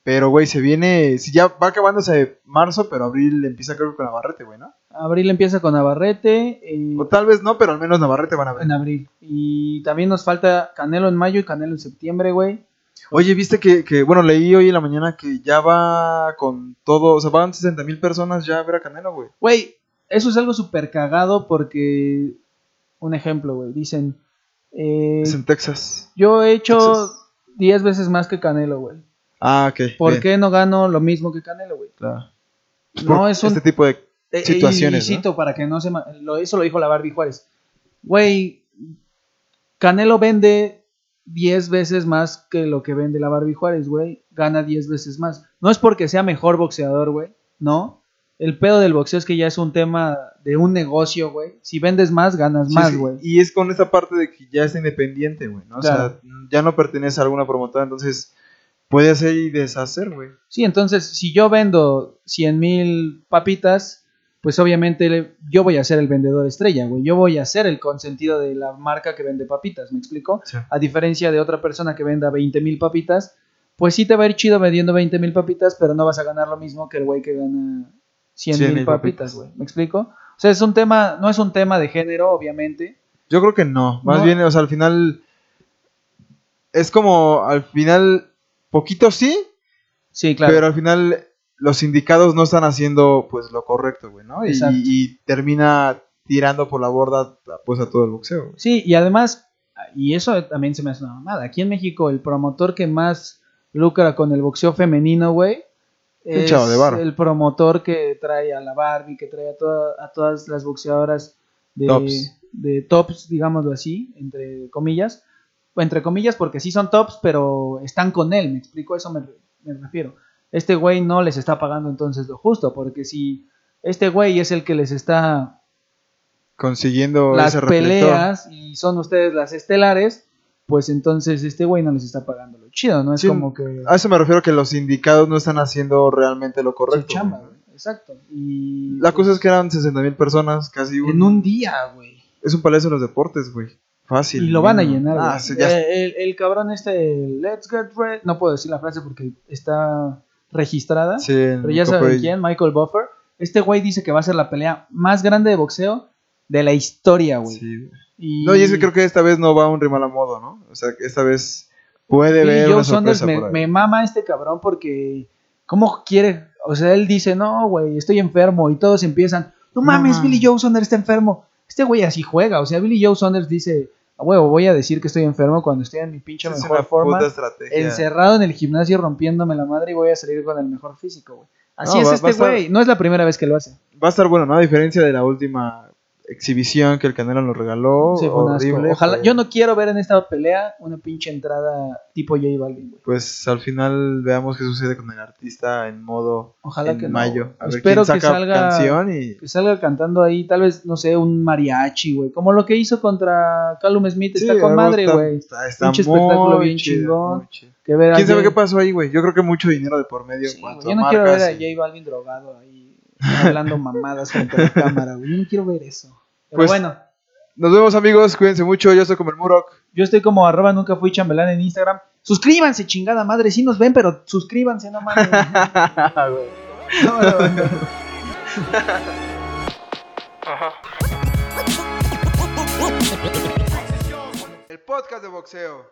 Pero, 0.03 0.29
güey, 0.29 0.45
se 0.45 0.61
viene. 0.61 1.17
Si 1.17 1.31
ya 1.31 1.47
va 1.47 1.69
acabándose 1.69 2.37
marzo, 2.45 2.89
pero 2.91 3.05
abril 3.05 3.43
empieza, 3.43 3.75
creo 3.75 3.89
que 3.89 3.97
con 3.97 4.05
Navarrete, 4.05 4.43
güey, 4.43 4.59
¿no? 4.59 4.71
Abril 4.91 5.31
empieza 5.31 5.59
con 5.61 5.73
Navarrete. 5.73 6.59
eh, 6.63 6.95
O 6.99 7.07
tal 7.07 7.25
vez 7.25 7.41
no, 7.41 7.57
pero 7.57 7.71
al 7.71 7.79
menos 7.79 7.99
Navarrete 7.99 8.35
van 8.35 8.49
a 8.49 8.53
ver. 8.53 8.63
en 8.63 8.71
abril. 8.71 9.09
Y 9.19 9.81
también 9.81 10.09
nos 10.09 10.23
falta 10.23 10.73
Canelo 10.75 11.07
en 11.07 11.15
mayo 11.15 11.39
y 11.39 11.43
Canelo 11.43 11.71
en 11.71 11.79
septiembre, 11.79 12.31
güey. 12.31 12.63
Oye, 13.11 13.33
viste 13.35 13.59
que, 13.59 13.83
que, 13.83 14.03
bueno, 14.03 14.21
leí 14.23 14.55
hoy 14.55 14.67
en 14.67 14.73
la 14.73 14.81
mañana 14.81 15.15
que 15.15 15.39
ya 15.39 15.59
va 15.61 16.35
con 16.37 16.75
todo, 16.83 17.15
o 17.15 17.21
sea, 17.21 17.29
van 17.29 17.53
60 17.53 17.83
mil 17.83 17.99
personas 17.99 18.45
ya 18.45 18.59
a 18.59 18.63
ver 18.63 18.75
a 18.75 18.81
Canelo, 18.81 19.13
güey. 19.13 19.29
Güey, 19.39 19.75
eso 20.09 20.29
es 20.29 20.37
algo 20.37 20.53
súper 20.53 20.89
cagado 20.91 21.47
porque. 21.47 22.33
Un 22.99 23.13
ejemplo, 23.13 23.55
güey. 23.55 23.73
Dicen. 23.73 24.15
eh, 24.71 25.21
Es 25.23 25.33
en 25.33 25.45
Texas. 25.45 26.11
yo 26.15 26.41
he 26.43 26.53
hecho 26.53 26.77
Texas. 26.79 27.21
10 27.57 27.83
veces 27.83 28.09
más 28.09 28.27
que 28.27 28.39
Canelo, 28.39 28.79
güey. 28.79 28.97
Ah, 29.39 29.69
ok. 29.71 29.97
¿Por 29.97 30.11
bien, 30.13 30.21
qué 30.23 30.37
no 30.37 30.49
gano 30.49 30.87
lo 30.87 30.99
mismo 30.99 31.31
que 31.31 31.41
Canelo, 31.43 31.77
güey? 31.77 31.89
claro. 31.95 32.25
No 33.03 33.17
Por 33.19 33.29
es 33.29 33.43
un 33.43 33.49
Este 33.49 33.61
tipo 33.61 33.85
de 33.85 33.99
Eh, 34.31 34.43
situaciones, 34.43 35.09
y 35.09 35.15
cito 35.15 35.35
para 35.35 35.53
que 35.53 35.67
no 35.67 35.79
se... 35.81 35.91
Lo, 36.21 36.37
eso 36.37 36.57
lo 36.57 36.63
dijo 36.63 36.79
la 36.79 36.87
Barbie 36.87 37.11
Juárez. 37.11 37.45
Güey, 38.03 38.63
Canelo 39.77 40.17
vende 40.17 40.81
10 41.25 41.69
veces 41.69 42.05
más 42.05 42.47
que 42.49 42.65
lo 42.65 42.83
que 42.83 42.93
vende 42.93 43.19
la 43.19 43.29
Barbie 43.29 43.53
Juárez, 43.53 43.87
güey. 43.87 44.23
Gana 44.31 44.63
10 44.63 44.89
veces 44.89 45.19
más. 45.19 45.45
No 45.59 45.69
es 45.69 45.77
porque 45.77 46.07
sea 46.07 46.23
mejor 46.23 46.57
boxeador, 46.57 47.11
güey. 47.11 47.33
No. 47.59 48.03
El 48.37 48.59
pedo 48.59 48.79
del 48.79 48.93
boxeo 48.93 49.17
es 49.17 49.25
que 49.25 49.37
ya 49.37 49.47
es 49.47 49.57
un 49.57 49.71
tema 49.71 50.17
de 50.43 50.57
un 50.57 50.73
negocio, 50.73 51.31
güey. 51.31 51.57
Si 51.61 51.79
vendes 51.79 52.11
más, 52.11 52.35
ganas 52.35 52.67
Sí, 52.67 52.75
más, 52.75 52.89
sí, 52.89 52.97
güey. 52.97 53.17
Y 53.21 53.39
es 53.39 53.51
con 53.51 53.71
esta 53.71 53.89
parte 53.89 54.15
de 54.15 54.31
que 54.31 54.47
ya 54.51 54.65
es 54.65 54.75
independiente, 54.75 55.47
güey, 55.47 55.63
¿no? 55.67 55.77
O 55.77 55.81
sea, 55.81 56.19
ya 56.51 56.61
no 56.61 56.75
pertenece 56.75 57.19
a 57.19 57.23
alguna 57.23 57.47
promotora, 57.47 57.85
entonces 57.85 58.33
puede 58.89 59.09
hacer 59.09 59.35
y 59.35 59.49
deshacer, 59.49 60.09
güey. 60.09 60.29
Sí, 60.49 60.63
entonces, 60.63 61.05
si 61.05 61.33
yo 61.33 61.49
vendo 61.49 62.19
100 62.25 62.59
mil 62.59 63.25
papitas, 63.29 64.04
pues 64.45 64.59
obviamente 64.59 65.33
yo 65.49 65.63
voy 65.63 65.77
a 65.77 65.83
ser 65.83 65.97
el 65.97 66.07
vendedor 66.07 66.45
estrella, 66.45 66.85
güey. 66.85 67.01
Yo 67.01 67.15
voy 67.15 67.39
a 67.39 67.45
ser 67.45 67.65
el 67.65 67.79
consentido 67.79 68.39
de 68.39 68.53
la 68.53 68.73
marca 68.73 69.15
que 69.15 69.23
vende 69.23 69.45
papitas, 69.45 69.91
¿me 69.91 69.97
explico? 69.97 70.43
Sí. 70.45 70.57
A 70.69 70.77
diferencia 70.77 71.31
de 71.31 71.39
otra 71.39 71.63
persona 71.63 71.95
que 71.95 72.03
venda 72.03 72.29
20 72.29 72.61
mil 72.61 72.77
papitas, 72.77 73.35
pues 73.75 73.95
sí 73.95 74.05
te 74.05 74.15
va 74.15 74.25
a 74.25 74.27
ir 74.27 74.35
chido 74.35 74.59
vendiendo 74.59 74.93
20 74.93 75.17
mil 75.17 75.33
papitas, 75.33 75.75
pero 75.79 75.95
no 75.95 76.05
vas 76.05 76.19
a 76.19 76.23
ganar 76.23 76.47
lo 76.47 76.57
mismo 76.57 76.87
que 76.87 76.97
el 76.97 77.05
güey 77.05 77.23
que 77.23 77.33
gana 77.33 77.89
100 78.35 78.57
100,000 78.57 78.75
mil 78.75 78.85
papitas, 78.85 79.31
papitas. 79.31 79.35
güey. 79.35 79.49
¿Me 79.57 79.63
explico? 79.63 79.97
O 79.97 80.39
sea, 80.39 80.51
es 80.51 80.61
un 80.61 80.75
tema, 80.75 81.17
no 81.19 81.27
es 81.27 81.39
un 81.39 81.51
tema 81.51 81.79
de 81.79 81.87
género, 81.87 82.29
obviamente. 82.31 82.99
Yo 83.31 83.41
creo 83.41 83.55
que 83.55 83.65
no, 83.65 83.99
más 84.03 84.19
No. 84.19 84.25
bien, 84.25 84.39
o 84.41 84.51
sea, 84.51 84.61
al 84.61 84.67
final 84.67 85.23
es 86.71 86.91
como, 86.91 87.45
al 87.45 87.63
final, 87.63 88.29
poquito 88.69 89.09
sí, 89.09 89.35
Sí, 90.11 90.35
claro. 90.35 90.53
pero 90.53 90.67
al 90.67 90.73
final 90.75 91.25
los 91.57 91.77
sindicatos 91.77 92.35
no 92.35 92.43
están 92.43 92.63
haciendo, 92.63 93.27
pues, 93.29 93.51
lo 93.51 93.63
correcto, 93.65 94.11
güey, 94.11 94.25
¿no? 94.25 94.45
Y, 94.45 94.49
Exacto. 94.49 94.77
y 94.83 95.17
termina 95.25 96.01
tirando 96.27 96.67
por 96.67 96.81
la 96.81 96.87
borda, 96.89 97.37
pues, 97.65 97.79
a 97.79 97.89
todo 97.89 98.05
el 98.05 98.11
boxeo. 98.11 98.43
güey. 98.45 98.53
Sí, 98.57 98.83
y 98.85 98.95
además, 98.95 99.47
y 99.95 100.15
eso 100.15 100.43
también 100.45 100.75
se 100.75 100.83
me 100.83 100.91
hace 100.91 101.03
una 101.03 101.13
mamada. 101.13 101.43
Aquí 101.43 101.61
en 101.61 101.69
México, 101.69 102.09
el 102.09 102.19
promotor 102.19 102.75
que 102.75 102.87
más 102.87 103.41
lucra 103.73 104.15
con 104.15 104.31
el 104.31 104.41
boxeo 104.41 104.73
femenino, 104.73 105.31
güey, 105.33 105.63
es 106.23 106.49
chavo 106.49 106.67
de 106.67 107.01
el 107.03 107.13
promotor 107.13 107.83
que 107.83 108.17
trae 108.19 108.51
a 108.53 108.59
la 108.59 108.73
Barbie, 108.73 109.15
que 109.17 109.27
trae 109.27 109.49
a, 109.51 109.57
toda- 109.57 109.93
a 109.99 110.11
todas 110.11 110.47
las 110.47 110.63
boxeadoras 110.63 111.37
de 111.75 111.85
Tops. 111.87 112.39
de 112.51 112.81
tops, 112.81 113.27
digámoslo 113.29 113.71
así, 113.73 114.13
entre 114.17 114.69
comillas. 114.71 115.23
Entre 115.75 116.01
comillas, 116.01 116.35
porque 116.37 116.59
sí 116.61 116.71
son 116.71 116.89
tops, 116.89 117.19
pero 117.21 117.79
están 117.83 118.11
con 118.11 118.31
él, 118.33 118.49
me 118.53 118.57
explico, 118.59 118.93
a 118.93 118.97
eso 118.97 119.11
me, 119.11 119.19
me 119.63 119.73
refiero. 119.79 120.15
Este 120.51 120.75
güey 120.75 121.01
no 121.01 121.21
les 121.21 121.37
está 121.37 121.59
pagando 121.59 121.89
entonces 121.89 122.27
lo 122.27 122.37
justo, 122.37 122.73
porque 122.73 123.03
si 123.05 123.47
este 123.83 124.09
güey 124.09 124.39
es 124.39 124.51
el 124.51 124.63
que 124.63 124.75
les 124.75 124.91
está 124.91 125.61
Consiguiendo 126.57 127.35
las 127.35 127.53
ese 127.55 127.65
peleas 127.65 128.47
y 128.49 128.75
son 128.77 128.97
ustedes 128.97 129.33
las 129.33 129.51
estelares, 129.51 130.25
pues 130.67 130.87
entonces 130.87 131.43
este 131.43 131.65
güey 131.65 131.83
no 131.83 131.91
les 131.91 132.05
está 132.05 132.25
pagando 132.25 132.57
lo 132.57 132.69
chido, 132.69 133.03
¿no? 133.03 133.13
Es 133.13 133.21
Sí, 133.21 133.27
como 133.27 133.53
que 133.53 133.81
A 133.85 133.95
eso 133.95 134.07
me 134.07 134.17
refiero 134.17 134.41
que 134.41 134.53
los 134.53 134.69
sindicatos 134.69 135.27
no 135.27 135.35
están 135.35 135.57
haciendo 135.57 136.09
realmente 136.11 136.63
lo 136.63 136.71
su 136.71 136.75
correcto. 136.77 137.07
chamba, 137.09 137.39
güey. 137.39 137.55
Exacto. 137.73 138.13
Y 138.31 138.97
La 139.01 139.11
cosa 139.11 139.33
es 139.33 139.39
que 139.39 139.49
eran 139.49 139.69
60 139.69 139.99
mil 140.01 140.13
personas, 140.15 140.69
casi 140.69 141.01
un, 141.01 141.09
en 141.11 141.21
un 141.21 141.41
día, 141.41 141.73
güey. 141.93 142.23
Es 142.41 142.53
un 142.53 142.61
palacio 142.61 142.89
de 142.89 142.93
los 142.93 143.01
deportes, 143.01 143.51
güey. 143.51 143.67
Fácil. 144.05 144.45
Y 144.45 144.49
lo 144.49 144.61
van 144.61 144.79
a 144.79 144.83
llenar. 144.83 145.17
Ah, 145.19 145.27
güey. 145.31 145.39
sí, 145.41 145.55
ya- 145.59 145.77
Eh, 145.77 146.05
el, 146.05 146.15
el 146.29 146.35
cabrón 146.37 146.71
este, 146.71 147.27
Let's 147.41 147.67
Get 147.69 147.91
Ready, 147.97 148.21
no 148.23 148.39
puedo 148.39 148.53
decir 148.53 148.71
la 148.71 148.79
frase 148.79 149.01
porque 149.01 149.33
está 149.49 150.23
registrada, 150.55 151.19
sí, 151.19 151.33
pero 151.33 151.69
ya 151.69 151.85
saben 151.85 152.19
quién, 152.19 152.41
Michael 152.41 152.71
Buffer. 152.71 153.05
Este 153.37 153.61
güey 153.61 153.81
dice 153.81 154.01
que 154.03 154.11
va 154.11 154.21
a 154.21 154.23
ser 154.23 154.35
la 154.35 154.49
pelea 154.49 154.87
más 154.89 155.21
grande 155.21 155.49
de 155.49 155.55
boxeo 155.55 156.09
de 156.47 156.63
la 156.63 156.73
historia, 156.73 157.39
güey. 157.39 157.57
Sí. 157.57 157.89
Y 158.17 158.45
No, 158.45 158.55
y 158.55 158.61
es 158.61 158.71
que 158.71 158.79
creo 158.79 158.93
que 158.93 159.03
esta 159.03 159.21
vez 159.21 159.37
no 159.39 159.53
va 159.53 159.65
a 159.65 159.67
un 159.67 159.81
rival 159.81 160.03
a 160.03 160.07
modo, 160.07 160.39
¿no? 160.39 160.63
O 160.71 160.75
sea, 160.75 160.89
que 160.97 161.05
esta 161.05 161.23
vez 161.23 161.69
puede 162.07 162.43
Billy 162.43 162.53
ver 162.53 162.65
Joe 162.67 162.75
una 162.75 162.83
Saunders 162.83 163.23
me, 163.23 163.41
me 163.49 163.67
mama 163.67 164.03
este 164.03 164.23
cabrón 164.23 164.59
porque 164.61 165.27
¿cómo 165.65 166.03
quiere? 166.05 166.47
O 166.65 166.75
sea, 166.75 166.93
él 166.93 167.07
dice, 167.07 167.35
no, 167.35 167.67
güey, 167.67 167.97
estoy 167.97 168.19
enfermo 168.19 168.69
y 168.69 168.75
todos 168.75 169.03
empiezan, 169.03 169.53
no 169.73 169.81
mames. 169.81 170.21
Billy 170.21 170.39
Joe 170.41 170.57
Saunders 170.59 170.83
está 170.83 170.95
enfermo. 170.95 171.45
Este 171.67 171.83
güey 171.83 172.03
así 172.03 172.21
juega, 172.21 172.61
o 172.61 172.65
sea, 172.65 172.79
Billy 172.79 173.03
Joe 173.03 173.15
Saunders 173.15 173.49
dice, 173.49 173.89
a 174.17 174.23
huevo, 174.23 174.47
voy 174.49 174.67
a 174.67 174.73
decir 174.73 175.01
que 175.01 175.07
estoy 175.07 175.23
enfermo 175.23 175.61
cuando 175.61 175.83
estoy 175.83 175.99
en 175.99 176.11
mi 176.11 176.19
pinche 176.19 176.47
Es 176.47 176.61
mejor 176.61 176.85
forma, 176.85 177.19
encerrado 177.71 178.35
en 178.35 178.43
el 178.43 178.53
gimnasio 178.53 178.97
rompiéndome 178.97 179.55
la 179.55 179.65
madre 179.65 179.91
y 179.91 179.93
voy 179.95 180.09
a 180.09 180.15
salir 180.15 180.43
con 180.43 180.57
el 180.57 180.65
mejor 180.65 180.97
físico, 180.97 181.35
güey. 181.35 181.47
Así 181.75 181.99
No, 181.99 182.03
es 182.13 182.23
va- 182.23 182.29
este 182.29 182.41
güey, 182.41 182.69
no 182.69 182.79
es 182.79 182.87
la 182.87 182.97
primera 182.97 183.25
vez 183.25 183.37
que 183.37 183.45
lo 183.45 183.57
hace. 183.57 183.71
Va 184.01 184.07
a 184.07 184.09
estar 184.09 184.27
bueno, 184.27 184.45
¿no? 184.45 184.55
A 184.55 184.61
diferencia 184.61 185.01
de 185.01 185.11
la 185.11 185.23
última 185.25 185.84
exhibición 186.27 186.99
que 186.99 187.07
el 187.07 187.13
Canelo 187.13 187.41
nos 187.41 187.55
regaló. 187.55 188.15
Sí, 188.19 188.27
horrible. 188.27 188.91
Ojalá, 188.91 189.21
yo 189.21 189.33
no 189.33 189.49
quiero 189.49 189.75
ver 189.75 189.89
en 189.89 189.97
esta 189.97 190.27
pelea 190.27 190.75
una 190.79 190.97
pinche 190.97 191.29
entrada 191.31 192.01
tipo 192.13 192.35
J 192.35 192.47
Balvin, 192.59 192.89
güey. 192.89 193.01
Pues 193.03 193.47
al 193.47 193.59
final 193.59 194.21
veamos 194.23 194.57
qué 194.57 194.63
sucede 194.63 194.97
con 194.97 195.11
el 195.11 195.19
artista 195.19 195.87
en 195.87 196.03
modo 196.03 196.55
Ojalá 196.61 196.91
en 196.91 196.97
que 196.99 197.05
no, 197.07 197.13
mayo. 197.13 197.43
güey. 197.45 197.55
A 197.59 197.65
ver 197.65 197.75
Espero 197.75 198.03
quién 198.03 198.15
que 198.15 198.21
saca 198.21 198.33
salga 198.33 198.53
canción 198.69 199.13
y... 199.13 199.35
que 199.37 199.47
salga 199.47 199.79
cantando 199.79 200.23
ahí, 200.23 200.45
tal 200.47 200.61
vez, 200.61 200.85
no 200.85 200.97
sé, 200.97 201.15
un 201.17 201.43
mariachi, 201.43 202.15
güey. 202.15 202.31
Como 202.31 202.51
lo 202.53 202.65
que 202.65 202.75
hizo 202.75 202.99
contra 203.01 203.77
Callum 203.81 204.09
Smith, 204.09 204.35
está 204.35 204.53
Sí, 204.53 204.59
con 204.59 204.71
algo 204.71 204.81
madre, 204.81 205.03
está- 205.03 205.13
güey. 205.15 205.35
Está, 205.37 205.67
está 205.67 205.85
Pinche 205.87 206.01
espectáculo 206.01 206.57
muy 206.57 206.65
bien 206.65 206.77
chido, 206.77 207.01
chingón. 207.03 207.47
chido. 207.49 207.71
Que 207.83 207.95
ver 207.95 208.15
¿Quién 208.15 208.25
sabe 208.25 208.41
qué 208.41 208.49
pasó 208.49 208.79
ahí, 208.79 208.91
güey? 208.91 209.11
Yo 209.11 209.21
creo 209.21 209.35
que 209.35 209.43
mucho 209.43 209.69
dinero 209.69 209.99
de 209.99 210.05
por 210.05 210.25
medio 210.25 210.49
Sí, 210.49 210.55
en 210.55 210.61
cuanto 210.61 210.89
Yo 210.89 210.95
no 210.95 211.07
quiero 211.07 211.23
ver 211.25 211.33
marcas 211.33 211.49
a 211.49 211.51
J 211.53 211.65
Balvin 211.77 212.03
drogado 212.03 212.57
ahí, 212.57 212.74
hablando 213.43 213.77
mamadas 213.77 214.31
frente 214.31 214.57
a 214.57 214.61
la 214.63 214.69
cámara, 214.69 215.15
güey. 215.15 215.31
Yo 215.31 215.37
no 215.37 215.43
quiero 215.49 215.65
ver 215.65 215.83
eso. 215.83 216.09
Pero 216.49 216.57
Pues- 216.57 216.69
bueno, 216.69 216.95
Nos 217.57 217.71
vemos 217.71 217.95
amigos, 217.95 218.35
cuídense 218.35 218.65
mucho, 218.65 218.91
yo 218.93 219.05
soy 219.05 219.15
como 219.15 219.29
el 219.29 219.37
Murok. 219.37 219.71
yo 219.93 220.03
estoy 220.03 220.21
como 220.21 220.45
arroba 220.45 220.73
nunca 220.73 220.97
fui 220.97 221.09
chambelán 221.11 221.47
en 221.49 221.61
Instagram. 221.61 221.99
Suscríbanse, 222.21 222.85
chingada 222.85 223.23
madre. 223.23 223.49
Sí 223.49 223.63
nos 223.63 223.79
ven, 223.79 223.93
pero 223.93 224.23
suscríbanse, 224.25 224.91
no 224.91 224.99
mames. 225.01 225.29
No, 227.03 227.19
no, 227.21 227.47
no. 227.49 227.63
El 234.69 234.79
podcast 234.81 235.21
de 235.23 235.27
boxeo. 235.29 235.85